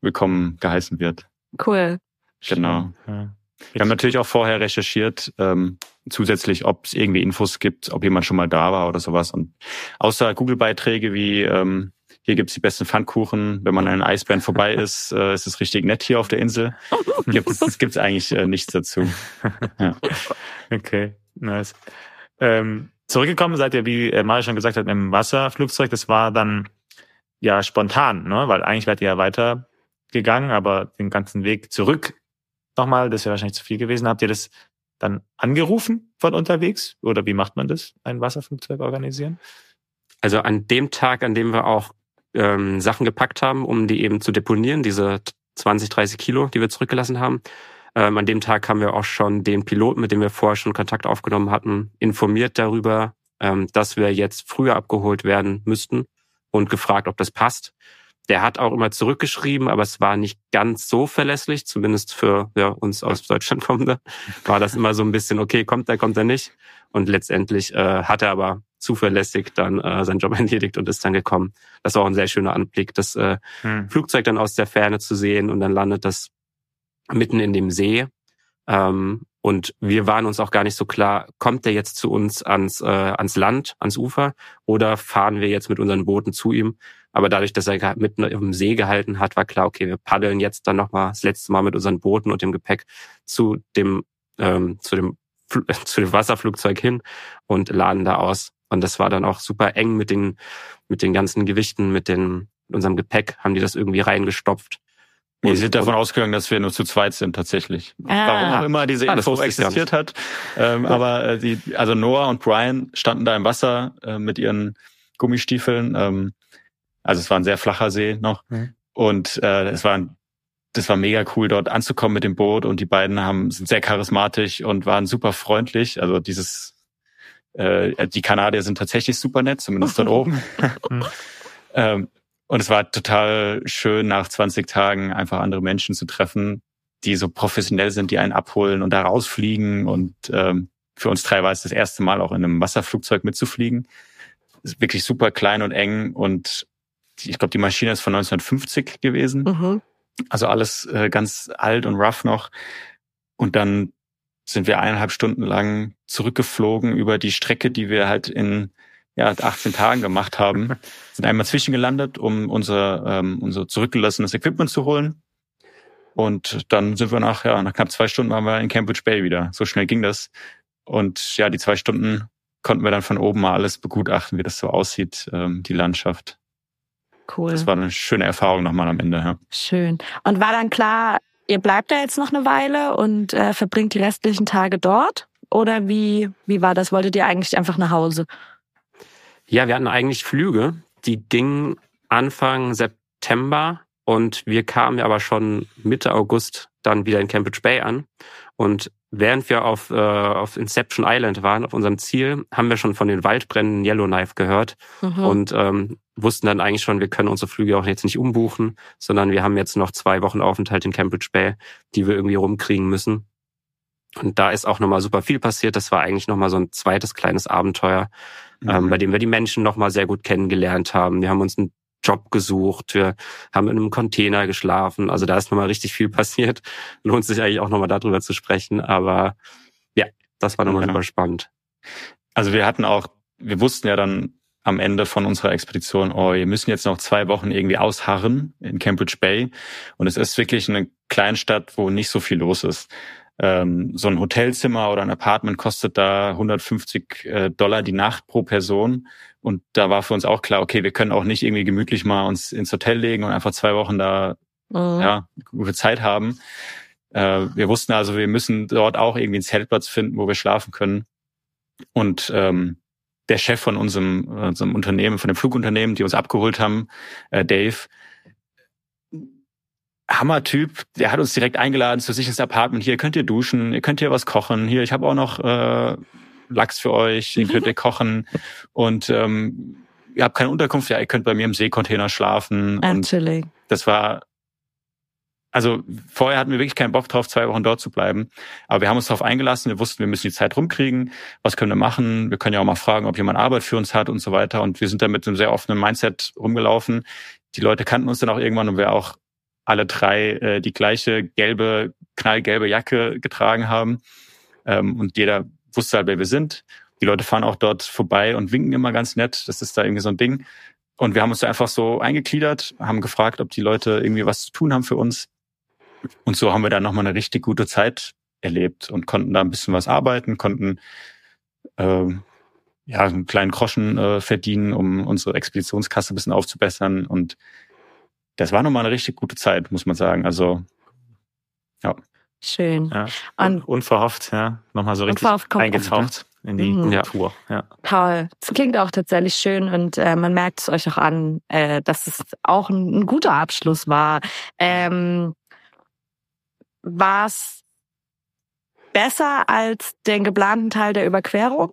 [0.00, 1.28] willkommen geheißen wird.
[1.64, 1.98] Cool.
[2.48, 2.92] Genau.
[3.06, 3.34] Ja.
[3.72, 5.78] Wir haben natürlich auch vorher recherchiert, ähm,
[6.10, 9.30] zusätzlich, ob es irgendwie Infos gibt, ob jemand schon mal da war oder sowas.
[9.30, 9.54] Und
[9.98, 11.92] außer Google-Beiträge wie ähm,
[12.22, 15.60] hier gibt's die besten Pfannkuchen, wenn man an einem Eisbären vorbei ist, äh, ist es
[15.60, 16.74] richtig nett hier auf der Insel.
[17.26, 19.08] Es gibt eigentlich äh, nichts dazu.
[19.78, 19.96] ja.
[20.70, 21.74] Okay, nice.
[22.40, 25.90] Ähm, Zurückgekommen seid ihr, wie äh, Mario schon gesagt hat, mit dem Wasserflugzeug.
[25.90, 26.68] Das war dann
[27.40, 28.48] ja spontan, ne?
[28.48, 32.14] weil eigentlich wärt ihr ja weitergegangen, aber den ganzen Weg zurück
[32.76, 34.08] nochmal, das wäre wahrscheinlich zu viel gewesen.
[34.08, 34.50] Habt ihr das
[34.98, 36.96] dann angerufen von unterwegs?
[37.02, 39.38] Oder wie macht man das, ein Wasserflugzeug organisieren?
[40.20, 41.92] Also an dem Tag, an dem wir auch
[42.34, 45.20] ähm, Sachen gepackt haben, um die eben zu deponieren, diese
[45.56, 47.42] 20, 30 Kilo, die wir zurückgelassen haben,
[47.94, 50.72] ähm, an dem Tag haben wir auch schon den Piloten, mit dem wir vorher schon
[50.72, 56.06] Kontakt aufgenommen hatten, informiert darüber, ähm, dass wir jetzt früher abgeholt werden müssten
[56.50, 57.74] und gefragt, ob das passt.
[58.28, 62.68] Der hat auch immer zurückgeschrieben, aber es war nicht ganz so verlässlich, zumindest für ja,
[62.68, 64.00] uns aus Deutschland kommende.
[64.44, 66.52] War das immer so ein bisschen, okay, kommt er, kommt er nicht.
[66.92, 71.12] Und letztendlich äh, hat er aber zuverlässig dann äh, seinen Job erledigt und ist dann
[71.12, 71.52] gekommen.
[71.82, 73.88] Das war auch ein sehr schöner Anblick, das äh, hm.
[73.88, 76.28] Flugzeug dann aus der Ferne zu sehen und dann landet das
[77.10, 78.06] mitten in dem See.
[78.66, 82.44] Ähm, und wir waren uns auch gar nicht so klar, kommt er jetzt zu uns
[82.44, 84.34] ans, äh, ans Land, ans Ufer
[84.66, 86.78] oder fahren wir jetzt mit unseren Booten zu ihm?
[87.12, 90.66] Aber dadurch, dass er mitten im See gehalten hat, war klar, okay, wir paddeln jetzt
[90.66, 92.84] dann nochmal das letzte Mal mit unseren Booten und dem Gepäck
[93.24, 94.04] zu dem,
[94.38, 95.16] ähm, zu dem,
[95.84, 97.02] zu dem Wasserflugzeug hin
[97.46, 98.52] und laden da aus.
[98.70, 100.38] Und das war dann auch super eng mit den,
[100.88, 104.78] mit den ganzen Gewichten, mit den, mit unserem Gepäck, haben die das irgendwie reingestopft.
[105.44, 107.94] Wir sind davon ausgegangen, dass wir nur zu zweit sind tatsächlich.
[108.06, 108.28] Ah.
[108.28, 110.14] Warum auch immer diese ah, Info existiert hat.
[110.56, 114.76] Ähm, aber äh, die, also Noah und Brian standen da im Wasser äh, mit ihren
[115.18, 115.96] Gummistiefeln.
[115.98, 116.32] Ähm,
[117.02, 118.44] also es war ein sehr flacher See noch.
[118.48, 118.74] Mhm.
[118.94, 120.00] Und äh, es war
[120.74, 122.64] das war mega cool, dort anzukommen mit dem Boot.
[122.64, 126.00] Und die beiden haben sind sehr charismatisch und waren super freundlich.
[126.00, 126.74] Also dieses
[127.54, 130.42] äh, die Kanadier sind tatsächlich super nett, zumindest dort oben.
[130.90, 131.04] Mhm.
[131.74, 132.08] ähm,
[132.48, 136.60] und es war total schön, nach 20 Tagen einfach andere Menschen zu treffen,
[137.04, 139.88] die so professionell sind, die einen abholen und da rausfliegen.
[139.88, 143.88] Und ähm, für uns drei war es das erste Mal auch in einem Wasserflugzeug mitzufliegen.
[144.62, 146.66] ist wirklich super klein und eng und
[147.28, 149.42] ich glaube, die Maschine ist von 1950 gewesen.
[149.42, 149.82] Mhm.
[150.28, 152.50] Also alles äh, ganz alt und rough noch.
[153.36, 153.92] Und dann
[154.44, 158.70] sind wir eineinhalb Stunden lang zurückgeflogen über die Strecke, die wir halt in
[159.16, 160.70] ja, 18 Tagen gemacht haben,
[161.12, 165.22] sind einmal zwischengelandet, um unser, ähm, unser zurückgelassenes Equipment zu holen.
[166.14, 169.22] Und dann sind wir nach, ja, nach knapp zwei Stunden waren wir in Cambridge Bay
[169.22, 169.50] wieder.
[169.52, 170.30] So schnell ging das.
[170.84, 172.24] Und ja, die zwei Stunden
[172.62, 176.38] konnten wir dann von oben mal alles begutachten, wie das so aussieht, ähm, die Landschaft.
[177.36, 177.50] Cool.
[177.50, 179.18] Das war eine schöne Erfahrung nochmal am Ende.
[179.18, 179.38] Ja.
[179.50, 179.98] Schön.
[180.24, 183.98] Und war dann klar, ihr bleibt da jetzt noch eine Weile und äh, verbringt die
[184.00, 185.28] restlichen Tage dort?
[185.50, 186.92] Oder wie, wie war das?
[186.92, 188.26] Wolltet ihr eigentlich einfach nach Hause?
[189.46, 191.76] Ja, wir hatten eigentlich Flüge, die gingen
[192.08, 198.06] Anfang September und wir kamen aber schon Mitte August dann wieder in Cambridge Bay an.
[198.56, 202.94] Und während wir auf, äh, auf Inception Island waren, auf unserem Ziel, haben wir schon
[202.94, 205.24] von den Waldbränden Yellowknife gehört mhm.
[205.24, 209.30] und ähm, wussten dann eigentlich schon, wir können unsere Flüge auch jetzt nicht umbuchen, sondern
[209.30, 211.54] wir haben jetzt noch zwei Wochen Aufenthalt in Cambridge Bay,
[211.94, 213.26] die wir irgendwie rumkriegen müssen.
[214.20, 215.74] Und da ist auch nochmal super viel passiert.
[215.74, 218.10] Das war eigentlich nochmal so ein zweites kleines Abenteuer,
[218.66, 218.90] ähm, mhm.
[218.90, 221.22] bei dem wir die Menschen nochmal sehr gut kennengelernt haben.
[221.22, 221.72] Wir haben uns einen
[222.04, 223.14] Job gesucht, wir
[223.54, 225.08] haben in einem Container geschlafen.
[225.08, 226.60] Also da ist nochmal richtig viel passiert.
[227.04, 228.80] Lohnt sich eigentlich auch nochmal darüber zu sprechen.
[228.80, 229.36] Aber
[229.94, 230.06] ja,
[230.38, 230.88] das war nochmal ja.
[230.88, 231.50] super spannend.
[232.34, 233.06] Also wir hatten auch,
[233.38, 234.34] wir wussten ja dann
[234.64, 238.78] am Ende von unserer Expedition, oh, wir müssen jetzt noch zwei Wochen irgendwie ausharren in
[238.78, 239.50] Cambridge Bay.
[239.96, 242.88] Und es ist wirklich eine Kleinstadt, wo nicht so viel los ist
[243.38, 248.42] ähm, so ein Hotelzimmer oder ein Apartment kostet da 150 äh, Dollar die Nacht pro
[248.42, 249.08] Person.
[249.40, 252.26] Und da war für uns auch klar, okay, wir können auch nicht irgendwie gemütlich mal
[252.26, 254.36] uns ins Hotel legen und einfach zwei Wochen da
[254.68, 255.00] mhm.
[255.00, 256.38] ja, gute Zeit haben.
[257.10, 260.70] Äh, wir wussten also, wir müssen dort auch irgendwie einen Zeltplatz finden, wo wir schlafen
[260.70, 261.06] können.
[261.92, 262.76] Und ähm,
[263.32, 266.88] der Chef von unserem, unserem Unternehmen, von dem Flugunternehmen, die uns abgeholt haben,
[267.30, 267.76] äh, Dave,
[270.10, 272.84] Hammertyp, der hat uns direkt eingeladen zu sich ins Apartment.
[272.84, 274.68] Hier könnt ihr duschen, ihr könnt hier was kochen.
[274.68, 275.96] Hier, ich habe auch noch äh,
[276.50, 278.28] Lachs für euch, den könnt ihr kochen.
[278.74, 279.76] Und ähm,
[280.14, 282.74] ihr habt keine Unterkunft, ja, ihr könnt bei mir im Seekontainer schlafen.
[282.76, 283.46] Natürlich.
[283.68, 284.24] das war,
[285.52, 288.30] also vorher hatten wir wirklich keinen Bock drauf, zwei Wochen dort zu bleiben.
[288.68, 291.12] Aber wir haben uns darauf eingelassen, wir wussten, wir müssen die Zeit rumkriegen.
[291.42, 292.30] Was können wir machen?
[292.30, 294.62] Wir können ja auch mal fragen, ob jemand Arbeit für uns hat und so weiter.
[294.62, 297.06] Und wir sind da mit einem sehr offenen Mindset rumgelaufen.
[297.54, 299.16] Die Leute kannten uns dann auch irgendwann und wir auch
[299.66, 304.00] alle drei äh, die gleiche gelbe, knallgelbe Jacke getragen haben.
[304.64, 305.44] Ähm, und jeder
[305.74, 306.64] wusste halt, wer wir sind.
[307.02, 309.44] Die Leute fahren auch dort vorbei und winken immer ganz nett.
[309.48, 310.46] Das ist da irgendwie so ein Ding.
[310.96, 314.46] Und wir haben uns da einfach so eingegliedert, haben gefragt, ob die Leute irgendwie was
[314.46, 315.28] zu tun haben für uns.
[316.24, 319.50] Und so haben wir dann nochmal eine richtig gute Zeit erlebt und konnten da ein
[319.50, 320.80] bisschen was arbeiten, konnten
[321.76, 322.22] ähm,
[322.86, 327.36] ja einen kleinen Groschen äh, verdienen, um unsere Expeditionskasse ein bisschen aufzubessern und
[328.36, 330.24] das war nochmal eine richtig gute Zeit, muss man sagen.
[330.24, 330.62] Also,
[331.82, 331.94] ja.
[332.40, 332.90] Schön.
[332.92, 333.06] Ja.
[333.36, 337.02] Und unverhofft, ja, nochmal so richtig eingetaucht in die mhm.
[337.02, 337.32] Tour.
[337.48, 337.64] Ja.
[337.84, 338.28] Toll.
[338.40, 342.08] Es klingt auch tatsächlich schön und äh, man merkt es euch auch an, äh, dass
[342.08, 344.20] es auch ein, ein guter Abschluss war.
[344.58, 345.34] Ähm,
[346.82, 347.62] war es
[348.92, 351.72] besser als den geplanten Teil der Überquerung?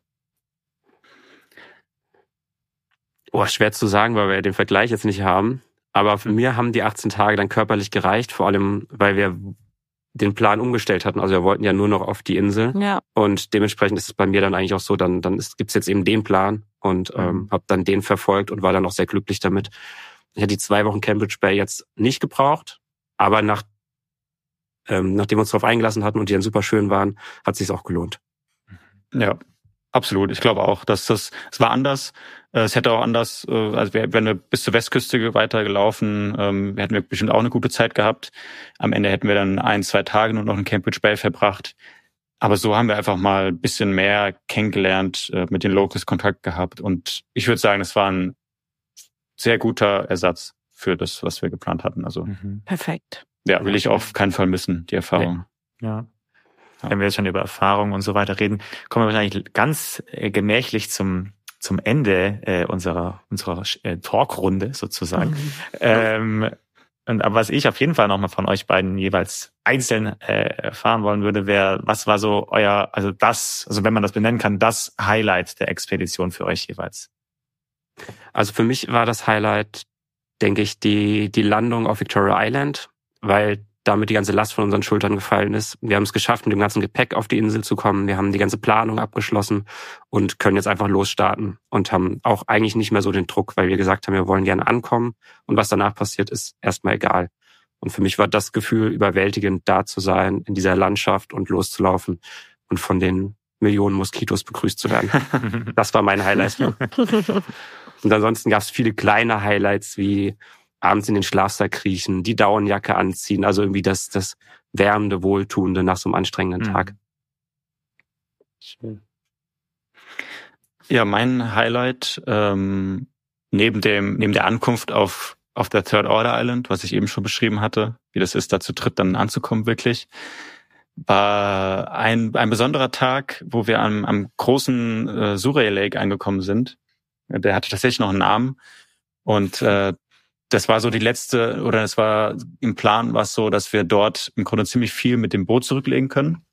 [3.31, 5.61] Oh, schwer zu sagen, weil wir den Vergleich jetzt nicht haben.
[5.93, 9.37] Aber für mir haben die 18 Tage dann körperlich gereicht, vor allem, weil wir
[10.13, 11.19] den Plan umgestellt hatten.
[11.19, 12.73] Also wir wollten ja nur noch auf die Insel.
[12.79, 12.99] Ja.
[13.13, 15.87] Und dementsprechend ist es bei mir dann eigentlich auch so, dann, dann gibt es jetzt
[15.87, 17.21] eben den Plan und mhm.
[17.21, 19.69] ähm, habe dann den verfolgt und war dann auch sehr glücklich damit.
[20.33, 22.79] Ich hätte die zwei Wochen Cambridge Bay jetzt nicht gebraucht,
[23.17, 23.63] aber nach,
[24.89, 27.59] ähm, nachdem wir uns darauf eingelassen hatten und die dann super schön waren, hat es
[27.59, 28.19] sich auch gelohnt.
[29.13, 29.37] Ja,
[29.91, 30.31] absolut.
[30.31, 32.13] Ich glaube auch, dass das, es war anders.
[32.51, 36.35] Äh, es hätte auch anders, äh, also wir, wären wir bis zur Westküste weiter gelaufen,
[36.37, 38.31] ähm, hätten wir bestimmt auch eine gute Zeit gehabt.
[38.77, 41.75] Am Ende hätten wir dann ein, zwei Tage nur noch in Cambridge Bay verbracht.
[42.39, 46.43] Aber so haben wir einfach mal ein bisschen mehr kennengelernt, äh, mit den Locals Kontakt
[46.43, 46.79] gehabt.
[46.79, 48.35] Und ich würde sagen, es war ein
[49.35, 52.05] sehr guter Ersatz für das, was wir geplant hatten.
[52.05, 52.61] Also mhm.
[52.63, 53.25] perfekt.
[53.45, 55.45] Ja, will ich auf keinen Fall missen, die Erfahrung.
[55.81, 56.05] Ja.
[56.81, 60.89] Wenn wir jetzt schon über Erfahrung und so weiter reden, kommen wir wahrscheinlich ganz gemächlich
[60.89, 65.31] zum zum Ende äh, unserer, unserer äh, Talkrunde sozusagen.
[65.31, 65.53] Mhm.
[65.81, 66.49] Ähm,
[67.05, 71.03] und aber was ich auf jeden Fall nochmal von euch beiden jeweils einzeln äh, erfahren
[71.03, 74.59] wollen würde, wäre, was war so euer, also das, also wenn man das benennen kann,
[74.59, 77.09] das Highlight der Expedition für euch jeweils?
[78.31, 79.83] Also für mich war das Highlight,
[80.41, 82.89] denke ich, die, die Landung auf Victoria Island,
[83.21, 85.77] weil damit die ganze Last von unseren Schultern gefallen ist.
[85.81, 88.07] Wir haben es geschafft, mit dem ganzen Gepäck auf die Insel zu kommen.
[88.07, 89.65] Wir haben die ganze Planung abgeschlossen
[90.09, 93.67] und können jetzt einfach losstarten und haben auch eigentlich nicht mehr so den Druck, weil
[93.67, 95.15] wir gesagt haben, wir wollen gerne ankommen
[95.45, 97.29] und was danach passiert, ist erstmal egal.
[97.79, 102.19] Und für mich war das Gefühl überwältigend, da zu sein, in dieser Landschaft und loszulaufen
[102.69, 105.09] und von den Millionen Moskitos begrüßt zu werden.
[105.75, 106.59] das war mein Highlight.
[108.03, 110.35] und ansonsten gab es viele kleine Highlights wie
[110.79, 114.35] abends in den Schlafsack kriechen, die Daunenjacke anziehen, also irgendwie das, das
[114.73, 116.73] wärmende, wohltuende nach so einem anstrengenden mhm.
[116.73, 116.95] Tag.
[118.59, 119.01] Schön.
[120.87, 123.07] Ja, mein Highlight ähm,
[123.51, 127.23] neben dem neben der Ankunft auf auf der Third Order Island, was ich eben schon
[127.23, 130.07] beschrieben hatte, wie das ist, dazu tritt, dann anzukommen wirklich,
[130.95, 136.77] war ein ein besonderer Tag, wo wir am, am großen äh, Surrey Lake angekommen sind.
[137.27, 138.59] Der hatte tatsächlich noch einen Namen
[139.23, 139.93] und äh,
[140.49, 143.83] das war so die letzte, oder es war im Plan war es so, dass wir
[143.83, 146.45] dort im Grunde ziemlich viel mit dem Boot zurücklegen können.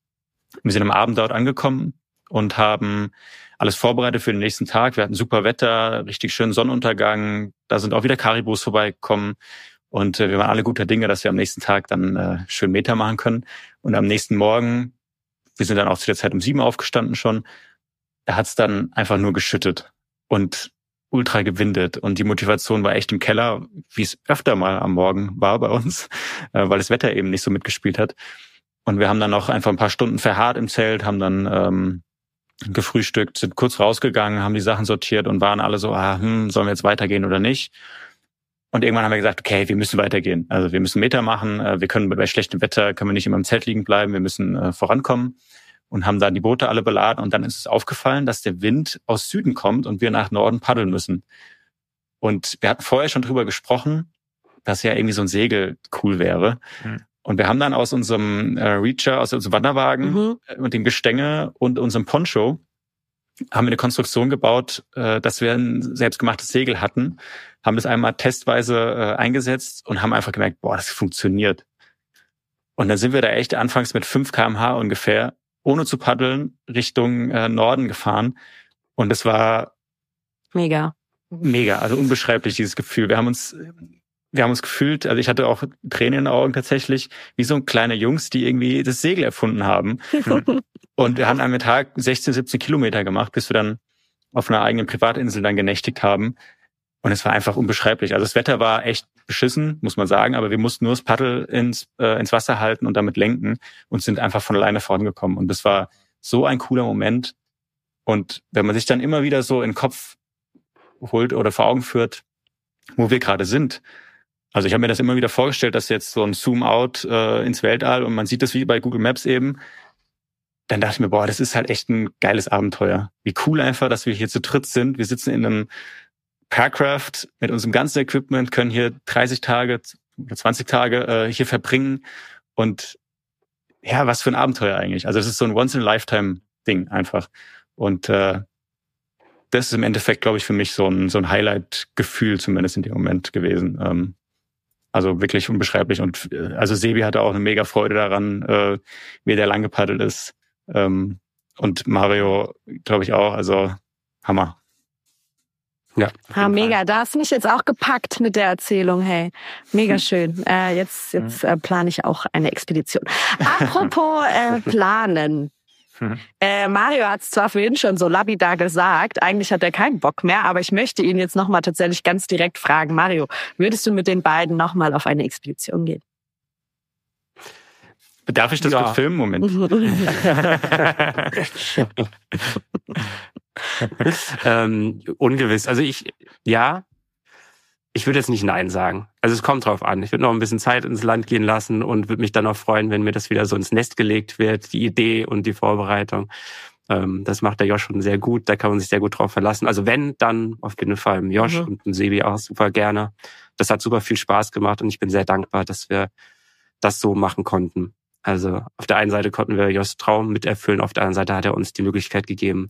[0.62, 1.94] Wir sind am Abend dort angekommen
[2.28, 3.10] und haben
[3.58, 4.96] alles vorbereitet für den nächsten Tag.
[4.96, 7.52] Wir hatten super Wetter, richtig schönen Sonnenuntergang.
[7.68, 9.34] Da sind auch wieder Karibus vorbeigekommen.
[9.88, 12.70] Und äh, wir waren alle guter Dinge, dass wir am nächsten Tag dann äh, schön
[12.70, 13.46] Meter machen können.
[13.80, 14.92] Und am nächsten Morgen,
[15.56, 17.46] wir sind dann auch zu der Zeit um sieben aufgestanden schon,
[18.26, 19.90] da hat es dann einfach nur geschüttet.
[20.28, 20.72] Und
[21.10, 25.30] ultra gewindet und die Motivation war echt im Keller, wie es öfter mal am Morgen
[25.36, 26.08] war bei uns,
[26.52, 28.14] äh, weil das Wetter eben nicht so mitgespielt hat.
[28.84, 32.02] Und wir haben dann noch einfach ein paar Stunden verharrt im Zelt, haben dann ähm,
[32.68, 36.66] gefrühstückt, sind kurz rausgegangen, haben die Sachen sortiert und waren alle so, ah, hm, sollen
[36.66, 37.72] wir jetzt weitergehen oder nicht?
[38.70, 40.46] Und irgendwann haben wir gesagt, okay, wir müssen weitergehen.
[40.48, 43.36] Also wir müssen Meter machen, äh, wir können bei schlechtem Wetter, können wir nicht immer
[43.36, 45.36] im Zelt liegen bleiben, wir müssen äh, vorankommen
[45.88, 49.00] und haben dann die Boote alle beladen und dann ist es aufgefallen, dass der Wind
[49.06, 51.22] aus Süden kommt und wir nach Norden paddeln müssen.
[52.18, 54.12] Und wir hatten vorher schon drüber gesprochen,
[54.64, 56.58] dass ja irgendwie so ein Segel cool wäre.
[56.84, 57.02] Mhm.
[57.22, 60.38] Und wir haben dann aus unserem äh, Reacher, aus unserem Wanderwagen mhm.
[60.58, 62.60] und dem Gestänge und unserem Poncho
[63.52, 67.18] haben wir eine Konstruktion gebaut, äh, dass wir ein selbstgemachtes Segel hatten,
[67.62, 71.66] haben das einmal testweise äh, eingesetzt und haben einfach gemerkt, boah, das funktioniert.
[72.76, 75.34] Und dann sind wir da echt anfangs mit 5 kmh ungefähr
[75.66, 78.38] ohne zu paddeln Richtung äh, Norden gefahren.
[78.94, 79.76] Und es war
[80.54, 80.94] mega.
[81.28, 83.08] Mega, also unbeschreiblich dieses Gefühl.
[83.08, 83.56] Wir haben uns,
[84.30, 87.56] wir haben uns gefühlt, also ich hatte auch Tränen in den Augen tatsächlich, wie so
[87.56, 89.98] ein kleine Jungs, die irgendwie das Segel erfunden haben.
[90.94, 93.78] und wir haben einen Tag 16, 17 Kilometer gemacht, bis wir dann
[94.32, 96.36] auf einer eigenen Privatinsel dann genächtigt haben.
[97.06, 98.14] Und es war einfach unbeschreiblich.
[98.14, 101.44] Also das Wetter war echt beschissen, muss man sagen, aber wir mussten nur das Paddel
[101.44, 105.38] ins, äh, ins Wasser halten und damit lenken und sind einfach von alleine vorangekommen.
[105.38, 105.88] Und das war
[106.20, 107.36] so ein cooler Moment.
[108.02, 110.16] Und wenn man sich dann immer wieder so in den Kopf
[111.00, 112.24] holt oder vor Augen führt,
[112.96, 113.82] wo wir gerade sind.
[114.52, 117.62] Also ich habe mir das immer wieder vorgestellt, dass jetzt so ein Zoom-out äh, ins
[117.62, 119.60] Weltall und man sieht das wie bei Google Maps eben.
[120.66, 123.12] Dann dachte ich mir, boah, das ist halt echt ein geiles Abenteuer.
[123.22, 124.98] Wie cool einfach, dass wir hier zu dritt sind.
[124.98, 125.68] Wir sitzen in einem
[126.50, 129.80] Parcraft mit unserem ganzen Equipment, können hier 30 Tage
[130.18, 132.04] oder 20 Tage äh, hier verbringen
[132.54, 132.98] und
[133.82, 135.06] ja, was für ein Abenteuer eigentlich.
[135.06, 137.28] Also es ist so ein Once-in-a-Lifetime-Ding einfach.
[137.76, 138.40] Und äh,
[139.50, 142.82] das ist im Endeffekt, glaube ich, für mich so ein, so ein Highlight-Gefühl zumindest in
[142.82, 143.78] dem Moment gewesen.
[143.80, 144.14] Ähm,
[144.92, 146.00] also wirklich unbeschreiblich.
[146.00, 148.78] Und äh, also Sebi hatte auch eine mega Freude daran, äh,
[149.24, 150.34] wie der lang gepaddelt ist.
[150.72, 151.20] Ähm,
[151.58, 153.34] und Mario, glaube ich, auch.
[153.34, 153.72] Also
[154.24, 154.60] Hammer.
[155.96, 156.10] Ja.
[156.34, 156.84] Ha, mega.
[156.84, 159.00] Da hast du mich jetzt auch gepackt mit der Erzählung.
[159.00, 159.30] Hey,
[159.72, 159.98] mega hm.
[159.98, 160.46] schön.
[160.46, 163.02] Äh, jetzt jetzt äh, plane ich auch eine Expedition.
[163.38, 165.50] Apropos äh, planen.
[165.98, 166.18] Hm.
[166.40, 170.24] Äh, Mario hat es zwar vorhin schon so labidar gesagt, eigentlich hat er keinen Bock
[170.24, 172.94] mehr, aber ich möchte ihn jetzt nochmal tatsächlich ganz direkt fragen.
[172.94, 176.02] Mario, würdest du mit den beiden nochmal auf eine Expedition gehen?
[178.26, 178.92] Darf ich das ja.
[178.92, 179.16] filmen?
[179.16, 179.46] Moment.
[184.44, 185.66] ähm, ungewiss.
[185.66, 186.12] Also ich,
[186.44, 186.84] ja,
[187.96, 189.08] ich würde jetzt nicht Nein sagen.
[189.22, 190.02] Also es kommt drauf an.
[190.02, 192.56] Ich würde noch ein bisschen Zeit ins Land gehen lassen und würde mich dann auch
[192.56, 196.30] freuen, wenn mir das wieder so ins Nest gelegt wird, die Idee und die Vorbereitung.
[196.90, 198.50] Ähm, das macht der Josh schon sehr gut.
[198.50, 199.66] Da kann man sich sehr gut drauf verlassen.
[199.66, 201.66] Also wenn, dann auf jeden Fall im Josh mhm.
[201.66, 203.14] und im Sebi auch super gerne.
[203.56, 206.08] Das hat super viel Spaß gemacht und ich bin sehr dankbar, dass wir
[206.80, 207.94] das so machen konnten.
[208.22, 211.44] Also auf der einen Seite konnten wir Josh Traum miterfüllen, auf der anderen Seite hat
[211.46, 212.68] er uns die Möglichkeit gegeben,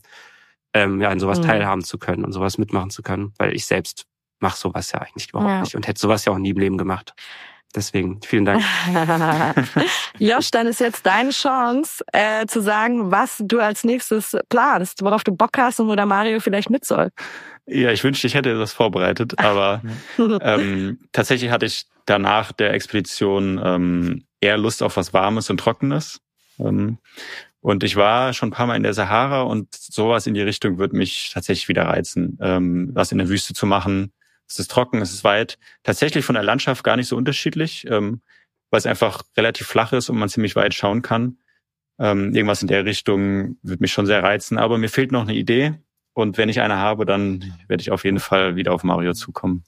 [0.73, 1.43] ähm, ja, an sowas mhm.
[1.43, 4.05] teilhaben zu können und sowas mitmachen zu können, weil ich selbst
[4.39, 5.61] mache sowas ja eigentlich überhaupt ja.
[5.61, 7.13] nicht und hätte sowas ja auch nie im Leben gemacht.
[7.75, 8.63] Deswegen vielen Dank.
[10.19, 15.23] Josh, dann ist jetzt deine Chance äh, zu sagen, was du als nächstes planst, worauf
[15.23, 17.09] du Bock hast und wo der Mario vielleicht mit soll.
[17.65, 19.81] Ja, ich wünschte, ich hätte das vorbereitet, aber
[20.17, 26.21] ähm, tatsächlich hatte ich danach der Expedition ähm, eher Lust auf was Warmes und Trockenes.
[26.59, 26.97] Ähm,
[27.67, 30.77] und ich war schon ein paar Mal in der Sahara und sowas in die Richtung
[30.77, 34.13] würde mich tatsächlich wieder reizen, ähm, was in der Wüste zu machen.
[34.47, 35.57] Es ist trocken, es ist weit.
[35.83, 38.21] Tatsächlich von der Landschaft gar nicht so unterschiedlich, ähm,
[38.71, 41.39] weil es einfach relativ flach ist und man ziemlich weit schauen kann.
[41.99, 44.57] Ähm, irgendwas in der Richtung würde mich schon sehr reizen.
[44.57, 45.73] Aber mir fehlt noch eine Idee.
[46.13, 49.65] Und wenn ich eine habe, dann werde ich auf jeden Fall wieder auf Mario zukommen.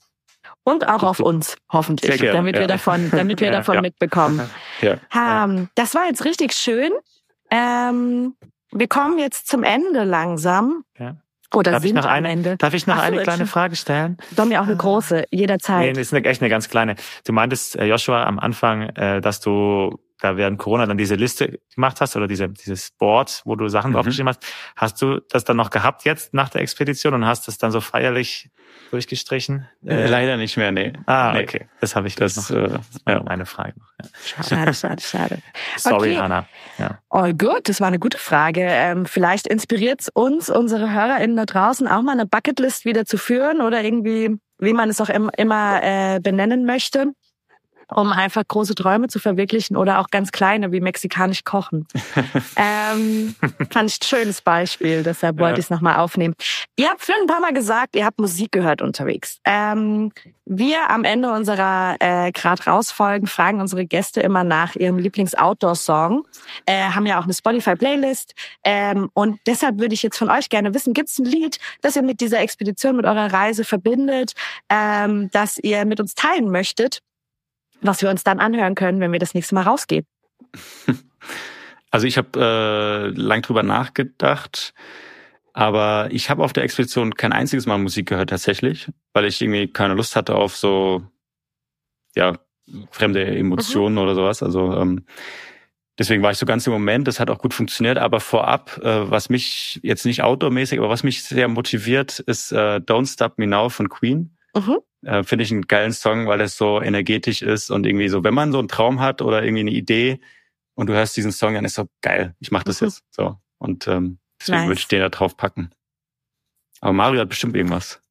[0.64, 2.62] Und auch auf uns, hoffentlich, gerne, damit ja.
[2.62, 3.82] wir davon, damit wir ja, davon ja.
[3.82, 4.48] mitbekommen.
[4.80, 5.44] Ja.
[5.44, 6.92] Um, das war jetzt richtig schön.
[7.50, 8.34] Ähm,
[8.72, 10.84] wir kommen jetzt zum Ende langsam.
[10.98, 11.16] Ja.
[11.52, 12.56] Oder darf sind ich noch eine, Ende.
[12.56, 14.18] Darf ich noch Ach, eine kleine Frage stellen?
[14.36, 15.80] Doch mir auch eine große, jederzeit.
[15.80, 16.94] Nee, das ist eine, echt eine ganz kleine.
[17.24, 21.60] Du meintest, äh, Joshua, am Anfang, äh, dass du da während Corona dann diese Liste
[21.74, 23.94] gemacht hast oder diese, dieses Board, wo du Sachen mhm.
[23.94, 24.44] draufgeschrieben hast.
[24.76, 27.80] Hast du das dann noch gehabt jetzt nach der Expedition und hast das dann so
[27.80, 28.50] feierlich
[28.90, 29.66] durchgestrichen?
[29.84, 30.92] Äh, Leider nicht mehr, nee.
[31.06, 31.42] Ah, nee.
[31.42, 31.68] okay.
[31.80, 32.56] Das habe ich das noch.
[32.56, 33.24] Äh, ja.
[33.24, 33.88] Eine Frage noch.
[34.02, 34.44] Ja.
[34.44, 35.38] Schade, schade, schade.
[35.76, 36.18] Sorry, okay.
[36.18, 36.46] Hanna.
[36.78, 36.98] Ja.
[37.08, 38.62] Oh gut, das war eine gute Frage.
[38.62, 43.60] Ähm, vielleicht inspiriert uns, unsere HörerInnen da draußen, auch mal eine Bucketlist wieder zu führen
[43.60, 47.12] oder irgendwie, wie man es auch immer äh, benennen möchte
[47.90, 51.86] um einfach große Träume zu verwirklichen oder auch ganz kleine wie mexikanisch kochen.
[52.56, 53.34] ähm,
[53.70, 55.58] fand ich ein schönes Beispiel, deshalb wollte ja.
[55.58, 56.34] ich es nochmal aufnehmen.
[56.76, 59.38] Ihr habt schon ein paar Mal gesagt, ihr habt Musik gehört unterwegs.
[59.44, 60.12] Ähm,
[60.52, 66.26] wir am Ende unserer äh, Grad rausfolgen fragen unsere Gäste immer nach ihrem Lieblings-Outdoor-Song.
[66.66, 68.34] Äh, haben ja auch eine Spotify-Playlist.
[68.64, 71.94] Ähm, und deshalb würde ich jetzt von euch gerne wissen, gibt es ein Lied, das
[71.94, 74.32] ihr mit dieser Expedition, mit eurer Reise verbindet,
[74.68, 77.00] ähm, das ihr mit uns teilen möchtet?
[77.80, 80.06] Was wir uns dann anhören können, wenn wir das nächste Mal rausgehen.
[81.90, 84.74] Also ich habe äh, lang drüber nachgedacht,
[85.52, 89.66] aber ich habe auf der Expedition kein einziges Mal Musik gehört tatsächlich, weil ich irgendwie
[89.66, 91.02] keine Lust hatte auf so
[92.14, 92.38] ja
[92.90, 94.02] fremde Emotionen mhm.
[94.02, 94.42] oder sowas.
[94.42, 95.04] Also ähm,
[95.98, 97.08] deswegen war ich so ganz im Moment.
[97.08, 97.98] Das hat auch gut funktioniert.
[97.98, 102.76] Aber vorab, äh, was mich jetzt nicht outdoormäßig, aber was mich sehr motiviert, ist äh,
[102.76, 104.36] Don't Stop Me Now von Queen.
[104.54, 104.78] Mhm.
[105.02, 108.34] Äh, Finde ich einen geilen Song, weil es so energetisch ist und irgendwie so, wenn
[108.34, 110.20] man so einen Traum hat oder irgendwie eine Idee
[110.74, 112.88] und du hörst diesen Song, dann ist so geil, ich mach das mhm.
[112.88, 113.04] jetzt.
[113.10, 113.36] So.
[113.58, 114.68] Und ähm, deswegen nice.
[114.68, 115.70] würde ich den da drauf packen.
[116.80, 118.02] Aber Mario hat bestimmt irgendwas.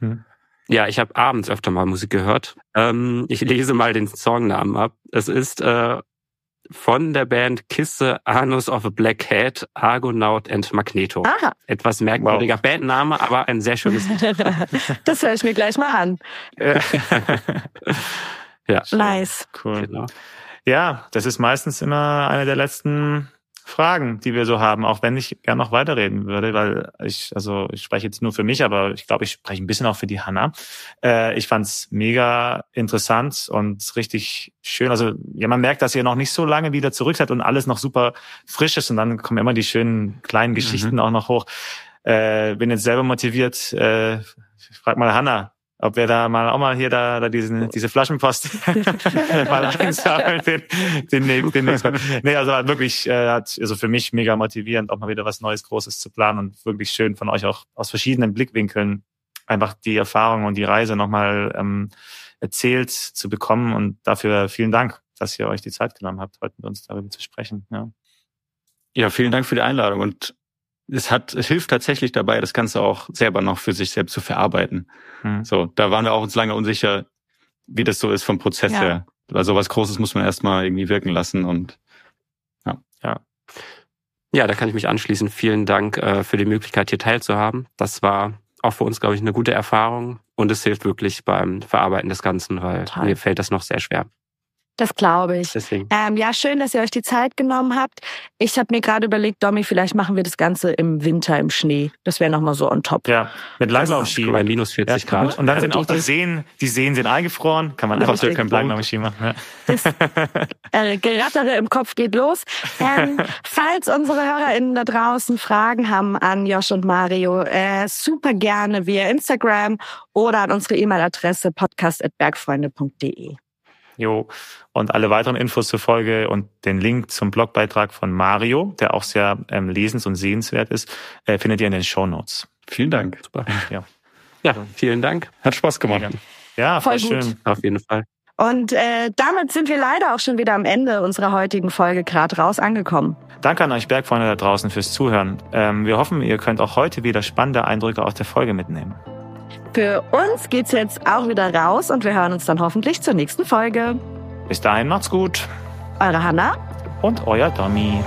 [0.00, 0.24] Hm.
[0.68, 2.56] Ja, ich habe abends öfter mal Musik gehört.
[2.74, 4.96] Ähm, ich lese mal den Songnamen ab.
[5.12, 6.00] Es ist äh,
[6.72, 11.22] von der Band Kisse Anus of a Black Hat, Argonaut and Magneto.
[11.24, 11.52] Aha.
[11.66, 12.62] Etwas merkwürdiger wow.
[12.62, 14.06] Bandname, aber ein sehr schönes
[15.04, 16.18] das höre ich mir gleich mal an.
[18.68, 18.82] ja.
[18.90, 19.48] Nice.
[19.64, 19.86] Cool.
[19.86, 20.06] Genau.
[20.64, 23.28] Ja, das ist meistens immer eine der letzten
[23.64, 27.68] Fragen, die wir so haben, auch wenn ich gern noch weiterreden würde, weil ich, also
[27.72, 30.06] ich spreche jetzt nur für mich, aber ich glaube, ich spreche ein bisschen auch für
[30.06, 30.52] die Hanna.
[31.02, 34.90] Äh, ich fand's mega interessant und richtig schön.
[34.90, 37.66] Also ja, man merkt, dass ihr noch nicht so lange wieder zurück seid und alles
[37.66, 38.14] noch super
[38.46, 41.00] frisch ist und dann kommen immer die schönen kleinen Geschichten mhm.
[41.00, 41.46] auch noch hoch.
[42.02, 43.72] Äh, bin jetzt selber motiviert.
[43.72, 45.51] Äh, ich frag mal Hanna,
[45.82, 50.62] ob wir da mal auch mal hier da, da diesen, diese Flaschenpost mal einsammeln, den,
[51.26, 52.00] den, den nächsten Mal.
[52.22, 55.64] Nee, also wirklich, äh, hat, also für mich mega motivierend, auch mal wieder was Neues,
[55.64, 59.02] Großes zu planen und wirklich schön von euch auch aus verschiedenen Blickwinkeln
[59.46, 61.90] einfach die Erfahrung und die Reise nochmal ähm,
[62.38, 66.54] erzählt zu bekommen und dafür vielen Dank, dass ihr euch die Zeit genommen habt, heute
[66.58, 67.66] mit uns darüber zu sprechen.
[67.70, 67.90] Ja,
[68.94, 70.34] ja vielen Dank für die Einladung und
[70.92, 74.20] es hat, es hilft tatsächlich dabei, das Ganze auch selber noch für sich selbst zu
[74.20, 74.90] verarbeiten.
[75.22, 75.44] Hm.
[75.44, 77.06] So, da waren wir auch uns lange unsicher,
[77.66, 78.80] wie das so ist vom Prozess ja.
[78.80, 79.06] her.
[79.28, 81.78] Weil sowas Großes muss man erstmal irgendwie wirken lassen und
[82.66, 82.78] ja.
[83.02, 83.20] Ja.
[84.34, 85.28] Ja, da kann ich mich anschließen.
[85.28, 87.68] Vielen Dank äh, für die Möglichkeit, hier teilzuhaben.
[87.76, 91.62] Das war auch für uns, glaube ich, eine gute Erfahrung und es hilft wirklich beim
[91.62, 93.06] Verarbeiten des Ganzen, weil Total.
[93.06, 94.06] mir fällt das noch sehr schwer.
[94.76, 95.52] Das glaube ich.
[95.52, 95.86] Deswegen.
[95.90, 98.00] Ähm, ja, schön, dass ihr euch die Zeit genommen habt.
[98.38, 101.90] Ich habe mir gerade überlegt, Domi, vielleicht machen wir das Ganze im Winter im Schnee.
[102.04, 103.06] Das wäre nochmal so on top.
[103.06, 104.24] Ja, mit Langlaufski.
[104.30, 105.38] Bei minus 40 ja, Grad.
[105.38, 107.76] Und dann sind auch die Seen, die Seen sind eingefroren.
[107.76, 109.14] Kann man einfach so kein Langlaufski machen.
[109.20, 109.34] Ja.
[109.66, 109.84] Das
[110.72, 112.44] äh, Gerattere im Kopf geht los.
[112.80, 118.86] Ähm, falls unsere HörerInnen da draußen Fragen haben an Josh und Mario, äh, super gerne
[118.86, 119.76] via Instagram
[120.14, 123.36] oder an unsere E-Mail-Adresse podcast.bergfreunde.de.
[123.96, 124.28] Jo.
[124.72, 129.02] Und alle weiteren Infos zur Folge und den Link zum Blogbeitrag von Mario, der auch
[129.02, 130.90] sehr ähm, lesens- und sehenswert ist,
[131.26, 132.48] äh, findet ihr in den Show Notes.
[132.68, 133.18] Vielen Dank.
[133.22, 133.44] Super.
[133.70, 133.84] Ja.
[134.42, 135.30] ja, vielen Dank.
[135.42, 136.02] Hat Spaß gemacht.
[136.56, 137.36] Ja, voll, voll schön.
[137.44, 138.04] Auf jeden Fall.
[138.36, 142.36] Und äh, damit sind wir leider auch schon wieder am Ende unserer heutigen Folge gerade
[142.36, 143.16] raus angekommen.
[143.40, 145.38] Danke an euch Bergfreunde da draußen fürs Zuhören.
[145.52, 148.94] Ähm, wir hoffen, ihr könnt auch heute wieder spannende Eindrücke aus der Folge mitnehmen.
[149.74, 153.46] Für uns geht's jetzt auch wieder raus und wir hören uns dann hoffentlich zur nächsten
[153.46, 153.96] Folge.
[154.48, 155.48] Bis dahin macht's gut.
[155.98, 156.56] Eure Hanna
[157.00, 158.02] und euer Tommy.